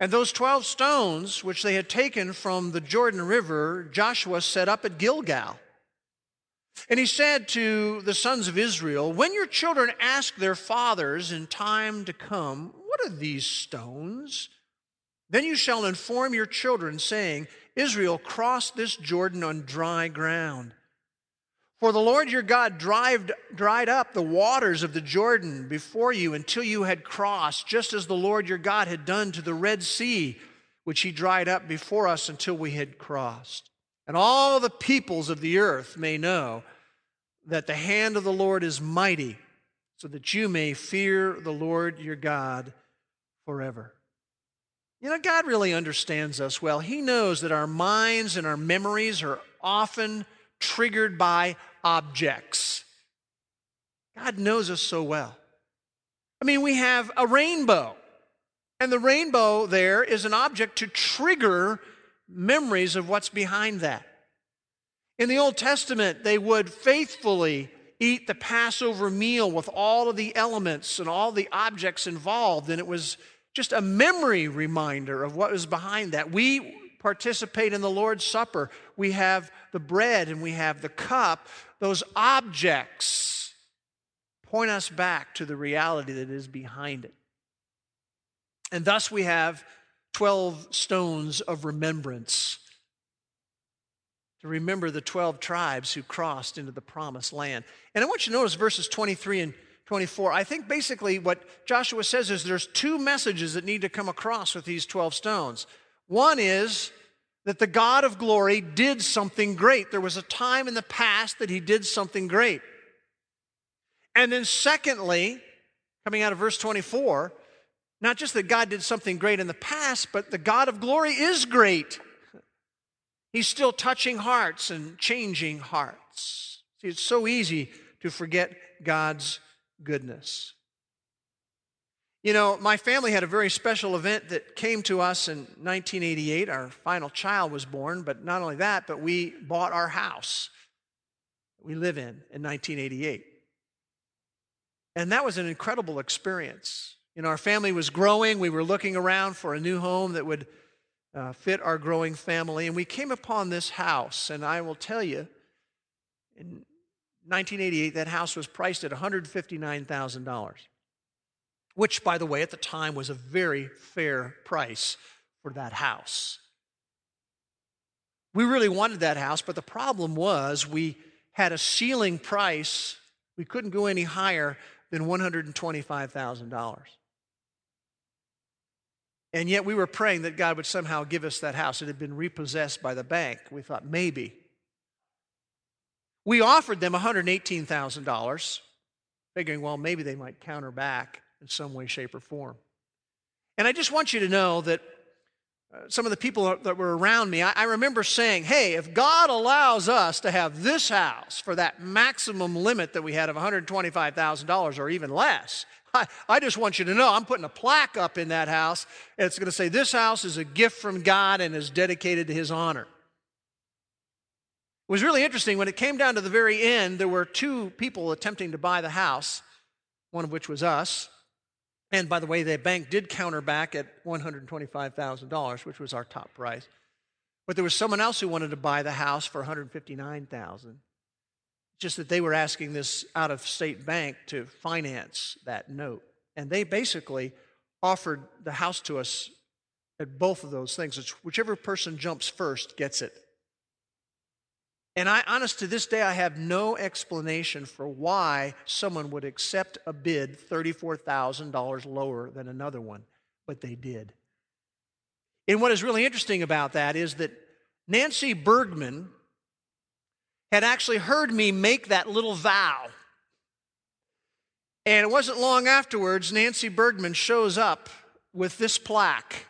And 0.00 0.10
those 0.10 0.32
12 0.32 0.64
stones, 0.64 1.44
which 1.44 1.62
they 1.62 1.74
had 1.74 1.88
taken 1.88 2.32
from 2.32 2.72
the 2.72 2.80
Jordan 2.80 3.22
River, 3.22 3.88
Joshua 3.92 4.40
set 4.40 4.68
up 4.68 4.84
at 4.84 4.98
Gilgal. 4.98 5.58
And 6.88 6.98
he 6.98 7.06
said 7.06 7.48
to 7.48 8.02
the 8.02 8.14
sons 8.14 8.48
of 8.48 8.58
Israel, 8.58 9.12
When 9.12 9.32
your 9.32 9.46
children 9.46 9.92
ask 10.00 10.34
their 10.36 10.56
fathers 10.56 11.32
in 11.32 11.46
time 11.46 12.04
to 12.06 12.12
come, 12.12 12.74
What 12.86 13.00
are 13.04 13.14
these 13.14 13.46
stones? 13.46 14.48
Then 15.30 15.44
you 15.44 15.56
shall 15.56 15.84
inform 15.84 16.34
your 16.34 16.46
children, 16.46 16.98
saying, 16.98 17.48
Israel 17.76 18.18
crossed 18.18 18.76
this 18.76 18.96
Jordan 18.96 19.42
on 19.42 19.62
dry 19.62 20.08
ground. 20.08 20.72
For 21.80 21.92
the 21.92 22.00
Lord 22.00 22.30
your 22.30 22.42
God 22.42 22.78
dried, 22.78 23.32
dried 23.54 23.88
up 23.88 24.12
the 24.12 24.22
waters 24.22 24.82
of 24.82 24.94
the 24.94 25.00
Jordan 25.00 25.68
before 25.68 26.12
you 26.12 26.34
until 26.34 26.62
you 26.62 26.84
had 26.84 27.04
crossed, 27.04 27.66
just 27.66 27.92
as 27.92 28.06
the 28.06 28.14
Lord 28.14 28.48
your 28.48 28.58
God 28.58 28.88
had 28.88 29.04
done 29.04 29.32
to 29.32 29.42
the 29.42 29.54
Red 29.54 29.82
Sea, 29.82 30.38
which 30.84 31.00
he 31.00 31.10
dried 31.10 31.48
up 31.48 31.66
before 31.66 32.06
us 32.06 32.28
until 32.28 32.56
we 32.56 32.72
had 32.72 32.98
crossed. 32.98 33.70
And 34.06 34.16
all 34.16 34.60
the 34.60 34.70
peoples 34.70 35.30
of 35.30 35.40
the 35.40 35.58
earth 35.58 35.96
may 35.96 36.16
know 36.16 36.62
that 37.46 37.66
the 37.66 37.74
hand 37.74 38.16
of 38.16 38.24
the 38.24 38.32
Lord 38.32 38.62
is 38.62 38.80
mighty, 38.80 39.38
so 39.96 40.08
that 40.08 40.32
you 40.32 40.48
may 40.48 40.74
fear 40.74 41.38
the 41.40 41.52
Lord 41.52 41.98
your 41.98 42.16
God 42.16 42.72
forever. 43.46 43.93
You 45.04 45.10
know, 45.10 45.18
God 45.18 45.46
really 45.46 45.74
understands 45.74 46.40
us 46.40 46.62
well. 46.62 46.80
He 46.80 47.02
knows 47.02 47.42
that 47.42 47.52
our 47.52 47.66
minds 47.66 48.38
and 48.38 48.46
our 48.46 48.56
memories 48.56 49.22
are 49.22 49.38
often 49.60 50.24
triggered 50.60 51.18
by 51.18 51.56
objects. 51.84 52.84
God 54.16 54.38
knows 54.38 54.70
us 54.70 54.80
so 54.80 55.02
well. 55.02 55.36
I 56.40 56.46
mean, 56.46 56.62
we 56.62 56.76
have 56.76 57.10
a 57.18 57.26
rainbow, 57.26 57.96
and 58.80 58.90
the 58.90 58.98
rainbow 58.98 59.66
there 59.66 60.02
is 60.02 60.24
an 60.24 60.32
object 60.32 60.78
to 60.78 60.86
trigger 60.86 61.80
memories 62.26 62.96
of 62.96 63.06
what's 63.06 63.28
behind 63.28 63.80
that. 63.80 64.06
In 65.18 65.28
the 65.28 65.36
Old 65.36 65.58
Testament, 65.58 66.24
they 66.24 66.38
would 66.38 66.72
faithfully 66.72 67.70
eat 68.00 68.26
the 68.26 68.34
Passover 68.34 69.10
meal 69.10 69.50
with 69.50 69.68
all 69.68 70.08
of 70.08 70.16
the 70.16 70.34
elements 70.34 70.98
and 70.98 71.10
all 71.10 71.30
the 71.30 71.50
objects 71.52 72.06
involved, 72.06 72.70
and 72.70 72.78
it 72.78 72.86
was 72.86 73.18
just 73.54 73.72
a 73.72 73.80
memory 73.80 74.48
reminder 74.48 75.22
of 75.22 75.36
what 75.36 75.52
was 75.52 75.66
behind 75.66 76.12
that. 76.12 76.30
We 76.30 76.76
participate 76.98 77.72
in 77.72 77.80
the 77.80 77.90
Lord's 77.90 78.24
Supper. 78.24 78.70
We 78.96 79.12
have 79.12 79.50
the 79.72 79.80
bread 79.80 80.28
and 80.28 80.42
we 80.42 80.52
have 80.52 80.82
the 80.82 80.88
cup. 80.88 81.48
Those 81.78 82.02
objects 82.16 83.54
point 84.46 84.70
us 84.70 84.88
back 84.88 85.34
to 85.36 85.44
the 85.44 85.56
reality 85.56 86.12
that 86.12 86.30
is 86.30 86.48
behind 86.48 87.04
it. 87.04 87.14
And 88.72 88.84
thus 88.84 89.10
we 89.10 89.22
have 89.22 89.64
12 90.14 90.68
stones 90.70 91.40
of 91.40 91.64
remembrance 91.64 92.58
to 94.40 94.48
remember 94.48 94.90
the 94.90 95.00
12 95.00 95.40
tribes 95.40 95.92
who 95.92 96.02
crossed 96.02 96.58
into 96.58 96.72
the 96.72 96.80
promised 96.80 97.32
land. 97.32 97.64
And 97.94 98.04
I 98.04 98.06
want 98.06 98.26
you 98.26 98.32
to 98.32 98.38
notice 98.38 98.54
verses 98.54 98.88
23 98.88 99.40
and 99.40 99.54
24. 99.86 100.32
I 100.32 100.44
think 100.44 100.68
basically 100.68 101.18
what 101.18 101.42
Joshua 101.66 102.04
says 102.04 102.30
is 102.30 102.44
there's 102.44 102.66
two 102.66 102.98
messages 102.98 103.54
that 103.54 103.64
need 103.64 103.82
to 103.82 103.88
come 103.88 104.08
across 104.08 104.54
with 104.54 104.64
these 104.64 104.86
12 104.86 105.14
stones. 105.14 105.66
One 106.06 106.38
is 106.38 106.90
that 107.44 107.58
the 107.58 107.66
God 107.66 108.04
of 108.04 108.18
glory 108.18 108.60
did 108.60 109.02
something 109.02 109.54
great. 109.54 109.90
There 109.90 110.00
was 110.00 110.16
a 110.16 110.22
time 110.22 110.68
in 110.68 110.74
the 110.74 110.82
past 110.82 111.38
that 111.38 111.50
he 111.50 111.60
did 111.60 111.84
something 111.84 112.28
great. 112.28 112.62
And 114.14 114.32
then, 114.32 114.44
secondly, 114.44 115.40
coming 116.04 116.22
out 116.22 116.32
of 116.32 116.38
verse 116.38 116.56
24, 116.56 117.32
not 118.00 118.16
just 118.16 118.34
that 118.34 118.48
God 118.48 118.70
did 118.70 118.82
something 118.82 119.18
great 119.18 119.40
in 119.40 119.46
the 119.46 119.54
past, 119.54 120.08
but 120.12 120.30
the 120.30 120.38
God 120.38 120.68
of 120.68 120.80
glory 120.80 121.12
is 121.12 121.44
great. 121.44 121.98
He's 123.32 123.48
still 123.48 123.72
touching 123.72 124.18
hearts 124.18 124.70
and 124.70 124.96
changing 124.98 125.58
hearts. 125.58 126.62
See, 126.80 126.88
it's 126.88 127.02
so 127.02 127.26
easy 127.26 127.70
to 128.00 128.10
forget 128.10 128.52
God's 128.82 129.40
goodness. 129.82 130.54
You 132.22 132.32
know, 132.32 132.56
my 132.58 132.78
family 132.78 133.12
had 133.12 133.22
a 133.22 133.26
very 133.26 133.50
special 133.50 133.96
event 133.96 134.30
that 134.30 134.56
came 134.56 134.82
to 134.84 135.00
us 135.00 135.28
in 135.28 135.38
1988. 135.38 136.48
Our 136.48 136.70
final 136.70 137.10
child 137.10 137.52
was 137.52 137.66
born, 137.66 138.02
but 138.02 138.24
not 138.24 138.40
only 138.40 138.56
that, 138.56 138.86
but 138.86 139.00
we 139.00 139.34
bought 139.46 139.72
our 139.72 139.88
house 139.88 140.48
we 141.64 141.74
live 141.74 141.98
in 141.98 142.22
in 142.30 142.42
1988. 142.42 143.24
And 144.96 145.10
that 145.10 145.24
was 145.24 145.38
an 145.38 145.46
incredible 145.46 145.98
experience. 145.98 146.96
You 147.16 147.22
know, 147.22 147.28
our 147.28 147.38
family 147.38 147.72
was 147.72 147.90
growing. 147.90 148.38
We 148.38 148.50
were 148.50 148.62
looking 148.62 148.96
around 148.96 149.36
for 149.36 149.54
a 149.54 149.60
new 149.60 149.80
home 149.80 150.12
that 150.12 150.26
would 150.26 150.46
uh, 151.14 151.32
fit 151.32 151.62
our 151.62 151.78
growing 151.78 152.14
family. 152.14 152.66
And 152.66 152.76
we 152.76 152.84
came 152.84 153.10
upon 153.10 153.50
this 153.50 153.70
house. 153.70 154.30
And 154.30 154.44
I 154.44 154.60
will 154.60 154.74
tell 154.74 155.02
you, 155.02 155.26
in 156.36 156.64
1988, 157.26 157.94
that 157.94 158.08
house 158.08 158.36
was 158.36 158.46
priced 158.46 158.84
at 158.84 158.90
$159,000, 158.90 160.52
which, 161.74 162.04
by 162.04 162.18
the 162.18 162.26
way, 162.26 162.42
at 162.42 162.50
the 162.50 162.56
time 162.56 162.94
was 162.94 163.10
a 163.10 163.14
very 163.14 163.68
fair 163.68 164.34
price 164.44 164.96
for 165.42 165.52
that 165.52 165.72
house. 165.72 166.38
We 168.34 168.44
really 168.44 168.68
wanted 168.68 169.00
that 169.00 169.16
house, 169.16 169.42
but 169.42 169.54
the 169.54 169.62
problem 169.62 170.14
was 170.14 170.68
we 170.68 170.96
had 171.32 171.52
a 171.52 171.58
ceiling 171.58 172.18
price. 172.18 172.96
We 173.38 173.44
couldn't 173.44 173.70
go 173.70 173.86
any 173.86 174.02
higher 174.02 174.58
than 174.90 175.06
$125,000. 175.06 176.78
And 179.32 179.48
yet 179.48 179.64
we 179.64 179.74
were 179.74 179.88
praying 179.88 180.22
that 180.22 180.36
God 180.36 180.56
would 180.56 180.66
somehow 180.66 181.02
give 181.02 181.24
us 181.24 181.40
that 181.40 181.56
house. 181.56 181.82
It 181.82 181.86
had 181.86 181.98
been 181.98 182.16
repossessed 182.16 182.80
by 182.82 182.94
the 182.94 183.02
bank. 183.02 183.40
We 183.50 183.62
thought 183.62 183.84
maybe. 183.84 184.32
We 186.24 186.40
offered 186.40 186.80
them 186.80 186.94
$118,000, 186.94 188.60
figuring, 189.34 189.60
well, 189.60 189.76
maybe 189.76 190.02
they 190.02 190.16
might 190.16 190.40
counter 190.40 190.70
back 190.70 191.22
in 191.42 191.48
some 191.48 191.74
way, 191.74 191.86
shape, 191.86 192.14
or 192.14 192.20
form. 192.20 192.56
And 193.58 193.68
I 193.68 193.72
just 193.72 193.92
want 193.92 194.12
you 194.12 194.20
to 194.20 194.28
know 194.28 194.62
that 194.62 194.80
uh, 195.72 195.80
some 195.88 196.06
of 196.06 196.10
the 196.10 196.16
people 196.16 196.56
that 196.62 196.76
were 196.76 196.96
around 196.96 197.30
me, 197.30 197.42
I, 197.42 197.64
remember 197.64 198.02
saying, 198.02 198.44
hey, 198.44 198.74
if 198.74 198.94
God 198.94 199.28
allows 199.28 199.88
us 199.88 200.20
to 200.20 200.30
have 200.30 200.62
this 200.62 200.88
house 200.88 201.40
for 201.40 201.54
that 201.56 201.80
maximum 201.80 202.56
limit 202.56 202.92
that 202.94 203.02
we 203.02 203.12
had 203.12 203.28
of 203.28 203.36
$125,000 203.36 204.78
or 204.78 204.88
even 204.88 205.10
less, 205.10 205.66
I, 205.92 206.06
I, 206.28 206.40
just 206.40 206.58
want 206.58 206.78
you 206.78 206.84
to 206.86 206.94
know 206.94 207.12
I'm 207.12 207.24
putting 207.24 207.44
a 207.44 207.48
plaque 207.48 207.96
up 207.96 208.18
in 208.18 208.28
that 208.28 208.48
house. 208.48 208.86
And 209.18 209.26
it's 209.26 209.38
going 209.38 209.46
to 209.46 209.52
say, 209.52 209.68
This 209.68 209.92
house 209.92 210.24
is 210.24 210.36
a 210.36 210.44
gift 210.44 210.78
from 210.78 211.02
God 211.02 211.40
and 211.40 211.54
is 211.54 211.70
dedicated 211.70 212.26
to 212.28 212.34
His 212.34 212.50
honor. 212.50 212.86
It 214.86 214.92
was 214.92 215.02
really 215.02 215.24
interesting. 215.24 215.56
When 215.56 215.68
it 215.68 215.76
came 215.76 215.96
down 215.96 216.16
to 216.16 216.20
the 216.20 216.28
very 216.28 216.62
end, 216.62 216.98
there 216.98 217.08
were 217.08 217.24
two 217.24 217.70
people 217.70 218.12
attempting 218.12 218.52
to 218.52 218.58
buy 218.58 218.82
the 218.82 218.90
house, 218.90 219.42
one 220.10 220.24
of 220.24 220.32
which 220.32 220.48
was 220.48 220.62
us. 220.62 221.08
And 221.90 222.08
by 222.08 222.18
the 222.18 222.26
way, 222.26 222.42
the 222.42 222.58
bank 222.58 222.90
did 222.90 223.08
counter 223.08 223.40
back 223.40 223.74
at 223.74 223.86
$125,000, 224.04 225.64
which 225.64 225.78
was 225.78 225.94
our 225.94 226.04
top 226.04 226.34
price. 226.34 226.68
But 227.46 227.56
there 227.56 227.62
was 227.62 227.74
someone 227.74 228.00
else 228.00 228.20
who 228.20 228.28
wanted 228.28 228.50
to 228.50 228.56
buy 228.56 228.82
the 228.82 228.92
house 228.92 229.24
for 229.24 229.42
$159,000. 229.42 230.76
Just 231.80 231.96
that 231.96 232.08
they 232.08 232.20
were 232.20 232.34
asking 232.34 232.72
this 232.72 233.06
out 233.14 233.30
of 233.30 233.40
state 233.40 233.86
bank 233.86 234.16
to 234.26 234.44
finance 234.46 235.38
that 235.46 235.70
note. 235.70 236.02
And 236.36 236.50
they 236.50 236.64
basically 236.64 237.32
offered 237.82 238.22
the 238.42 238.52
house 238.52 238.80
to 238.80 238.98
us 238.98 239.30
at 239.98 240.18
both 240.18 240.44
of 240.44 240.50
those 240.50 240.76
things. 240.76 240.98
It's 240.98 241.10
whichever 241.24 241.56
person 241.56 241.96
jumps 241.96 242.28
first 242.28 242.76
gets 242.76 243.00
it. 243.00 243.12
And 244.96 245.08
I, 245.08 245.24
honest 245.26 245.58
to 245.58 245.66
this 245.66 245.86
day, 245.86 246.02
I 246.02 246.12
have 246.12 246.38
no 246.38 246.76
explanation 246.76 247.66
for 247.66 247.88
why 247.88 248.54
someone 248.64 249.10
would 249.10 249.24
accept 249.24 249.78
a 249.86 249.92
bid 249.92 250.38
$34,000 250.48 251.86
lower 251.86 252.30
than 252.30 252.46
another 252.48 252.80
one, 252.80 253.02
but 253.46 253.60
they 253.60 253.74
did. 253.74 254.12
And 255.48 255.60
what 255.60 255.72
is 255.72 255.82
really 255.82 256.06
interesting 256.06 256.42
about 256.42 256.74
that 256.74 256.94
is 256.94 257.14
that 257.14 257.32
Nancy 257.88 258.32
Bergman 258.32 259.08
had 260.52 260.62
actually 260.62 260.98
heard 260.98 261.32
me 261.32 261.50
make 261.50 261.88
that 261.88 262.08
little 262.08 262.34
vow. 262.34 262.86
And 264.86 265.04
it 265.04 265.10
wasn't 265.10 265.38
long 265.38 265.66
afterwards, 265.66 266.32
Nancy 266.32 266.68
Bergman 266.68 267.14
shows 267.14 267.58
up 267.58 267.88
with 268.32 268.58
this 268.58 268.78
plaque. 268.78 269.46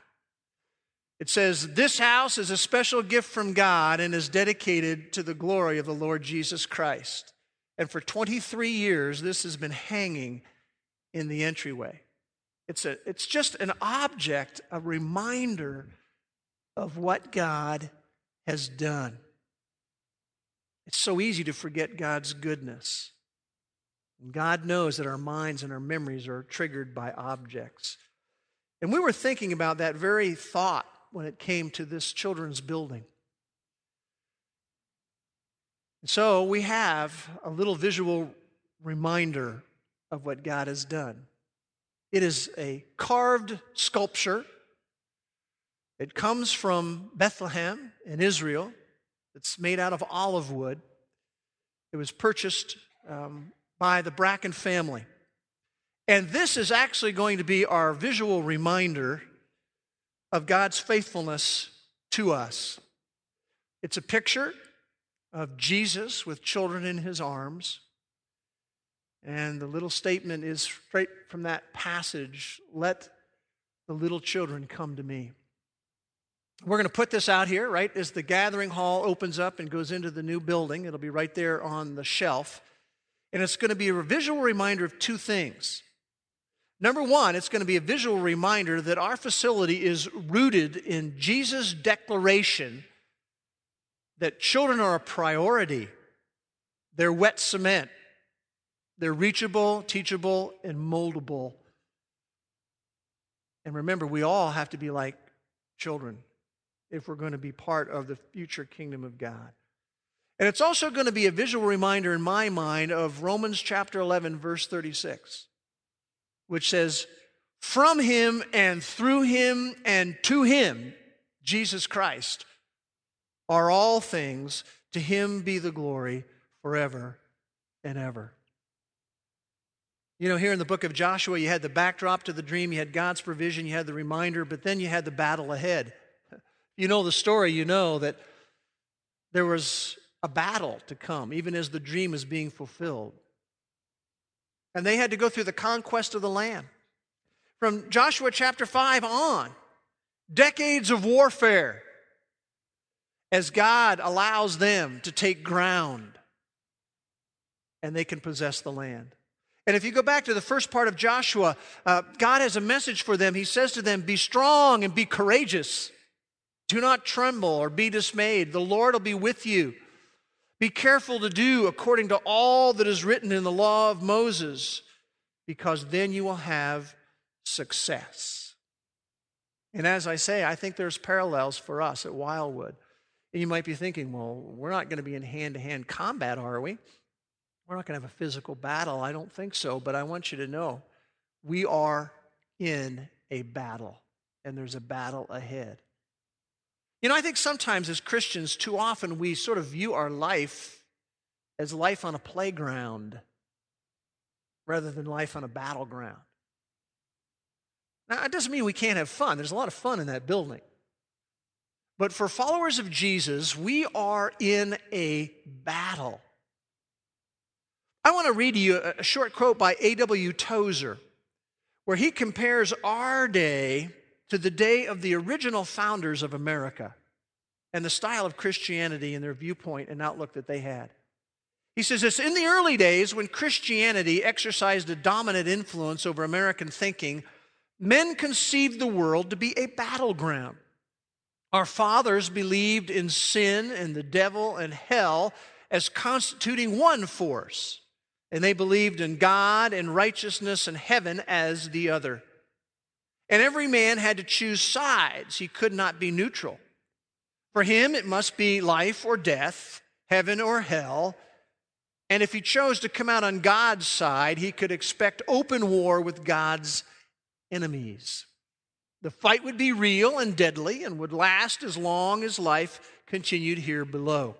It 1.20 1.28
says, 1.28 1.74
This 1.74 1.98
house 1.98 2.38
is 2.38 2.50
a 2.50 2.56
special 2.56 3.02
gift 3.02 3.30
from 3.30 3.52
God 3.52 4.00
and 4.00 4.14
is 4.14 4.28
dedicated 4.28 5.12
to 5.12 5.22
the 5.22 5.34
glory 5.34 5.78
of 5.78 5.86
the 5.86 5.94
Lord 5.94 6.22
Jesus 6.22 6.66
Christ. 6.66 7.32
And 7.78 7.90
for 7.90 8.00
23 8.00 8.70
years, 8.70 9.22
this 9.22 9.42
has 9.42 9.56
been 9.56 9.72
hanging 9.72 10.42
in 11.12 11.28
the 11.28 11.44
entryway. 11.44 12.00
It's, 12.68 12.84
a, 12.84 12.96
it's 13.06 13.26
just 13.26 13.56
an 13.56 13.72
object, 13.80 14.60
a 14.70 14.80
reminder 14.80 15.88
of 16.76 16.96
what 16.98 17.30
God 17.30 17.90
has 18.46 18.68
done. 18.68 19.18
It's 20.86 20.98
so 20.98 21.20
easy 21.20 21.44
to 21.44 21.52
forget 21.52 21.96
God's 21.96 22.32
goodness. 22.32 23.10
And 24.20 24.32
God 24.32 24.64
knows 24.64 24.96
that 24.96 25.06
our 25.06 25.18
minds 25.18 25.62
and 25.62 25.72
our 25.72 25.80
memories 25.80 26.28
are 26.28 26.42
triggered 26.42 26.94
by 26.94 27.12
objects. 27.12 27.96
And 28.82 28.92
we 28.92 28.98
were 28.98 29.12
thinking 29.12 29.52
about 29.52 29.78
that 29.78 29.94
very 29.94 30.34
thought 30.34 30.86
when 31.14 31.26
it 31.26 31.38
came 31.38 31.70
to 31.70 31.84
this 31.84 32.12
children's 32.12 32.60
building. 32.60 33.04
So 36.06 36.42
we 36.42 36.62
have 36.62 37.30
a 37.44 37.50
little 37.50 37.76
visual 37.76 38.34
reminder 38.82 39.62
of 40.10 40.26
what 40.26 40.42
God 40.42 40.66
has 40.66 40.84
done. 40.84 41.28
It 42.10 42.24
is 42.24 42.50
a 42.58 42.84
carved 42.96 43.60
sculpture. 43.74 44.44
It 46.00 46.14
comes 46.14 46.50
from 46.50 47.12
Bethlehem 47.14 47.92
in 48.04 48.20
Israel. 48.20 48.72
It's 49.36 49.56
made 49.56 49.78
out 49.78 49.92
of 49.92 50.02
olive 50.10 50.50
wood. 50.50 50.82
It 51.92 51.96
was 51.96 52.10
purchased 52.10 52.76
um, 53.08 53.52
by 53.78 54.02
the 54.02 54.10
Bracken 54.10 54.50
family. 54.50 55.04
And 56.08 56.30
this 56.30 56.56
is 56.56 56.72
actually 56.72 57.12
going 57.12 57.38
to 57.38 57.44
be 57.44 57.64
our 57.64 57.92
visual 57.92 58.42
reminder 58.42 59.22
of 60.34 60.46
God's 60.46 60.80
faithfulness 60.80 61.70
to 62.10 62.32
us. 62.32 62.80
It's 63.84 63.96
a 63.96 64.02
picture 64.02 64.52
of 65.32 65.56
Jesus 65.56 66.26
with 66.26 66.42
children 66.42 66.84
in 66.84 66.98
his 66.98 67.20
arms. 67.20 67.78
And 69.24 69.60
the 69.60 69.68
little 69.68 69.90
statement 69.90 70.42
is 70.42 70.62
straight 70.62 71.08
from 71.28 71.44
that 71.44 71.72
passage 71.72 72.60
let 72.72 73.08
the 73.86 73.92
little 73.92 74.18
children 74.18 74.66
come 74.66 74.96
to 74.96 75.04
me. 75.04 75.30
We're 76.66 76.78
going 76.78 76.88
to 76.88 76.92
put 76.92 77.12
this 77.12 77.28
out 77.28 77.46
here, 77.46 77.70
right, 77.70 77.96
as 77.96 78.10
the 78.10 78.22
gathering 78.22 78.70
hall 78.70 79.04
opens 79.04 79.38
up 79.38 79.60
and 79.60 79.70
goes 79.70 79.92
into 79.92 80.10
the 80.10 80.22
new 80.24 80.40
building. 80.40 80.84
It'll 80.84 80.98
be 80.98 81.10
right 81.10 81.32
there 81.32 81.62
on 81.62 81.94
the 81.94 82.04
shelf. 82.04 82.60
And 83.32 83.40
it's 83.40 83.56
going 83.56 83.68
to 83.68 83.76
be 83.76 83.88
a 83.88 84.02
visual 84.02 84.40
reminder 84.40 84.84
of 84.84 84.98
two 84.98 85.16
things. 85.16 85.84
Number 86.84 87.02
one, 87.02 87.34
it's 87.34 87.48
going 87.48 87.60
to 87.60 87.66
be 87.66 87.76
a 87.76 87.80
visual 87.80 88.18
reminder 88.18 88.78
that 88.78 88.98
our 88.98 89.16
facility 89.16 89.86
is 89.86 90.12
rooted 90.12 90.76
in 90.76 91.14
Jesus' 91.18 91.72
declaration 91.72 92.84
that 94.18 94.38
children 94.38 94.80
are 94.80 94.94
a 94.94 95.00
priority. 95.00 95.88
They're 96.94 97.10
wet 97.10 97.40
cement, 97.40 97.88
they're 98.98 99.14
reachable, 99.14 99.80
teachable, 99.80 100.52
and 100.62 100.76
moldable. 100.76 101.54
And 103.64 103.74
remember, 103.74 104.06
we 104.06 104.22
all 104.22 104.50
have 104.50 104.68
to 104.68 104.76
be 104.76 104.90
like 104.90 105.16
children 105.78 106.18
if 106.90 107.08
we're 107.08 107.14
going 107.14 107.32
to 107.32 107.38
be 107.38 107.50
part 107.50 107.88
of 107.88 108.08
the 108.08 108.16
future 108.34 108.66
kingdom 108.66 109.04
of 109.04 109.16
God. 109.16 109.52
And 110.38 110.46
it's 110.46 110.60
also 110.60 110.90
going 110.90 111.06
to 111.06 111.12
be 111.12 111.24
a 111.24 111.32
visual 111.32 111.64
reminder 111.64 112.12
in 112.12 112.20
my 112.20 112.50
mind 112.50 112.92
of 112.92 113.22
Romans 113.22 113.58
chapter 113.58 114.00
11, 114.00 114.36
verse 114.38 114.66
36, 114.66 115.46
which 116.48 116.70
says, 116.70 117.06
From 117.60 117.98
him 117.98 118.42
and 118.52 118.82
through 118.82 119.22
him 119.22 119.74
and 119.84 120.16
to 120.22 120.42
him, 120.42 120.94
Jesus 121.42 121.86
Christ, 121.86 122.44
are 123.48 123.70
all 123.70 124.00
things. 124.00 124.64
To 124.92 125.00
him 125.00 125.42
be 125.42 125.58
the 125.58 125.72
glory 125.72 126.24
forever 126.62 127.18
and 127.82 127.98
ever. 127.98 128.32
You 130.20 130.28
know, 130.28 130.36
here 130.36 130.52
in 130.52 130.60
the 130.60 130.64
book 130.64 130.84
of 130.84 130.92
Joshua, 130.92 131.38
you 131.38 131.48
had 131.48 131.62
the 131.62 131.68
backdrop 131.68 132.22
to 132.24 132.32
the 132.32 132.42
dream, 132.42 132.72
you 132.72 132.78
had 132.78 132.92
God's 132.92 133.20
provision, 133.20 133.66
you 133.66 133.72
had 133.72 133.86
the 133.86 133.92
reminder, 133.92 134.44
but 134.44 134.62
then 134.62 134.78
you 134.78 134.86
had 134.86 135.04
the 135.04 135.10
battle 135.10 135.52
ahead. 135.52 135.92
You 136.76 136.88
know 136.88 137.02
the 137.02 137.12
story, 137.12 137.52
you 137.52 137.64
know 137.64 137.98
that 137.98 138.16
there 139.32 139.44
was 139.44 139.98
a 140.22 140.28
battle 140.28 140.78
to 140.86 140.94
come, 140.94 141.32
even 141.32 141.54
as 141.54 141.70
the 141.70 141.80
dream 141.80 142.14
is 142.14 142.24
being 142.24 142.50
fulfilled. 142.50 143.12
And 144.74 144.84
they 144.84 144.96
had 144.96 145.10
to 145.12 145.16
go 145.16 145.28
through 145.28 145.44
the 145.44 145.52
conquest 145.52 146.14
of 146.14 146.22
the 146.22 146.30
land. 146.30 146.66
From 147.60 147.88
Joshua 147.90 148.30
chapter 148.30 148.66
5 148.66 149.04
on, 149.04 149.50
decades 150.32 150.90
of 150.90 151.04
warfare 151.04 151.82
as 153.30 153.50
God 153.50 154.00
allows 154.02 154.58
them 154.58 155.00
to 155.04 155.12
take 155.12 155.42
ground 155.42 156.18
and 157.82 157.94
they 157.94 158.04
can 158.04 158.20
possess 158.20 158.60
the 158.60 158.72
land. 158.72 159.14
And 159.66 159.76
if 159.76 159.84
you 159.84 159.92
go 159.92 160.02
back 160.02 160.26
to 160.26 160.34
the 160.34 160.40
first 160.40 160.70
part 160.70 160.88
of 160.88 160.96
Joshua, 160.96 161.56
uh, 161.86 162.02
God 162.18 162.42
has 162.42 162.56
a 162.56 162.60
message 162.60 163.02
for 163.02 163.16
them. 163.16 163.34
He 163.34 163.44
says 163.44 163.72
to 163.72 163.82
them, 163.82 164.02
Be 164.02 164.16
strong 164.16 164.84
and 164.84 164.94
be 164.94 165.04
courageous. 165.04 165.90
Do 166.68 166.80
not 166.80 167.04
tremble 167.04 167.48
or 167.48 167.70
be 167.70 167.90
dismayed. 167.90 168.52
The 168.52 168.60
Lord 168.60 168.94
will 168.94 169.00
be 169.00 169.14
with 169.14 169.46
you. 169.46 169.74
Be 170.60 170.68
careful 170.70 171.20
to 171.20 171.28
do 171.28 171.66
according 171.66 172.08
to 172.08 172.16
all 172.24 172.72
that 172.74 172.86
is 172.86 173.04
written 173.04 173.32
in 173.32 173.44
the 173.44 173.52
law 173.52 173.90
of 173.90 174.02
Moses, 174.02 174.82
because 175.46 175.86
then 175.86 176.12
you 176.12 176.24
will 176.24 176.36
have 176.36 176.94
success. 177.44 178.54
And 179.74 179.86
as 179.86 180.06
I 180.06 180.16
say, 180.16 180.44
I 180.44 180.54
think 180.54 180.76
there's 180.76 180.96
parallels 180.96 181.58
for 181.58 181.82
us 181.82 182.06
at 182.06 182.14
Wildwood. 182.14 182.76
And 183.32 183.40
you 183.40 183.48
might 183.48 183.64
be 183.64 183.74
thinking, 183.74 184.12
well, 184.12 184.36
we're 184.36 184.70
not 184.70 184.88
going 184.88 184.98
to 184.98 185.02
be 185.02 185.16
in 185.16 185.24
hand 185.24 185.54
to 185.54 185.60
hand 185.60 185.88
combat, 185.88 186.38
are 186.38 186.60
we? 186.60 186.78
We're 187.66 187.74
not 187.74 187.84
going 187.84 187.98
to 187.98 188.02
have 188.06 188.10
a 188.10 188.14
physical 188.14 188.54
battle. 188.54 189.00
I 189.00 189.10
don't 189.10 189.32
think 189.32 189.56
so. 189.56 189.80
But 189.80 189.96
I 189.96 190.04
want 190.04 190.30
you 190.30 190.38
to 190.38 190.46
know 190.46 190.82
we 191.42 191.64
are 191.64 192.12
in 192.60 193.08
a 193.32 193.42
battle, 193.42 194.00
and 194.44 194.56
there's 194.56 194.76
a 194.76 194.80
battle 194.80 195.26
ahead. 195.28 195.78
You 197.04 197.10
know, 197.10 197.16
I 197.16 197.20
think 197.20 197.36
sometimes 197.36 197.90
as 197.90 198.00
Christians, 198.00 198.56
too 198.56 198.78
often 198.78 199.18
we 199.18 199.34
sort 199.34 199.58
of 199.58 199.66
view 199.66 199.92
our 199.92 200.08
life 200.08 200.82
as 201.58 201.70
life 201.70 202.02
on 202.02 202.14
a 202.14 202.18
playground 202.18 203.20
rather 204.66 204.90
than 204.90 205.04
life 205.04 205.36
on 205.36 205.44
a 205.44 205.48
battleground. 205.48 206.16
Now, 208.08 208.24
it 208.24 208.32
doesn't 208.32 208.50
mean 208.50 208.64
we 208.64 208.72
can't 208.72 208.96
have 208.96 209.10
fun. 209.10 209.36
There's 209.36 209.50
a 209.50 209.54
lot 209.54 209.68
of 209.68 209.74
fun 209.74 210.00
in 210.00 210.06
that 210.06 210.26
building. 210.26 210.62
But 211.98 212.10
for 212.10 212.26
followers 212.26 212.78
of 212.78 212.88
Jesus, 212.88 213.54
we 213.54 213.84
are 213.94 214.32
in 214.40 214.78
a 214.90 215.30
battle. 215.44 216.22
I 218.02 218.12
want 218.12 218.28
to 218.28 218.32
read 218.32 218.54
to 218.54 218.60
you 218.60 218.78
a 218.78 219.02
short 219.02 219.34
quote 219.34 219.58
by 219.58 219.76
A.W. 219.78 220.32
Tozer, 220.32 220.96
where 221.84 221.98
he 221.98 222.10
compares 222.10 222.72
our 222.82 223.28
day 223.28 223.90
to 224.30 224.38
the 224.38 224.50
day 224.50 224.86
of 224.86 225.02
the 225.02 225.14
original 225.14 225.64
founders 225.64 226.22
of 226.22 226.34
America 226.34 226.94
and 227.72 227.84
the 227.84 227.90
style 227.90 228.24
of 228.24 228.36
Christianity 228.36 229.14
and 229.14 229.22
their 229.22 229.34
viewpoint 229.34 229.88
and 229.88 230.00
outlook 230.00 230.34
that 230.34 230.46
they 230.46 230.60
had. 230.60 230.90
He 231.76 231.82
says 231.82 232.00
this 232.00 232.18
In 232.18 232.34
the 232.34 232.46
early 232.46 232.76
days, 232.76 233.14
when 233.14 233.26
Christianity 233.26 234.22
exercised 234.22 234.88
a 234.90 234.96
dominant 234.96 235.48
influence 235.48 236.06
over 236.06 236.22
American 236.22 236.68
thinking, 236.68 237.24
men 237.80 238.14
conceived 238.14 238.78
the 238.78 238.86
world 238.86 239.30
to 239.30 239.36
be 239.36 239.58
a 239.58 239.66
battleground. 239.66 240.56
Our 241.52 241.66
fathers 241.66 242.30
believed 242.30 242.90
in 242.90 243.08
sin 243.08 243.70
and 243.70 243.94
the 243.94 244.02
devil 244.02 244.56
and 244.56 244.72
hell 244.74 245.32
as 245.70 245.88
constituting 245.88 246.78
one 246.78 247.06
force, 247.06 247.80
and 248.30 248.42
they 248.42 248.52
believed 248.52 249.00
in 249.00 249.16
God 249.16 249.72
and 249.72 249.94
righteousness 249.94 250.68
and 250.68 250.76
heaven 250.76 251.22
as 251.26 251.70
the 251.70 251.90
other. 251.90 252.22
And 253.28 253.40
every 253.40 253.66
man 253.66 253.98
had 253.98 254.18
to 254.18 254.22
choose 254.22 254.60
sides. 254.60 255.38
He 255.38 255.48
could 255.48 255.72
not 255.72 255.98
be 255.98 256.10
neutral. 256.10 256.58
For 257.52 257.62
him, 257.62 257.94
it 257.94 258.04
must 258.04 258.36
be 258.36 258.60
life 258.60 259.04
or 259.04 259.16
death, 259.16 259.80
heaven 260.10 260.40
or 260.40 260.60
hell. 260.60 261.16
And 262.10 262.22
if 262.22 262.32
he 262.32 262.40
chose 262.40 262.80
to 262.80 262.88
come 262.88 263.08
out 263.08 263.24
on 263.24 263.40
God's 263.40 263.86
side, 263.86 264.38
he 264.38 264.52
could 264.52 264.70
expect 264.70 265.22
open 265.26 265.70
war 265.70 266.00
with 266.00 266.24
God's 266.24 266.84
enemies. 267.50 268.26
The 269.02 269.10
fight 269.10 269.44
would 269.44 269.56
be 269.56 269.72
real 269.72 270.18
and 270.18 270.34
deadly 270.34 270.84
and 270.84 270.98
would 270.98 271.12
last 271.12 271.62
as 271.62 271.76
long 271.76 272.24
as 272.24 272.38
life 272.38 272.80
continued 273.06 273.58
here 273.58 273.84
below. 273.84 274.36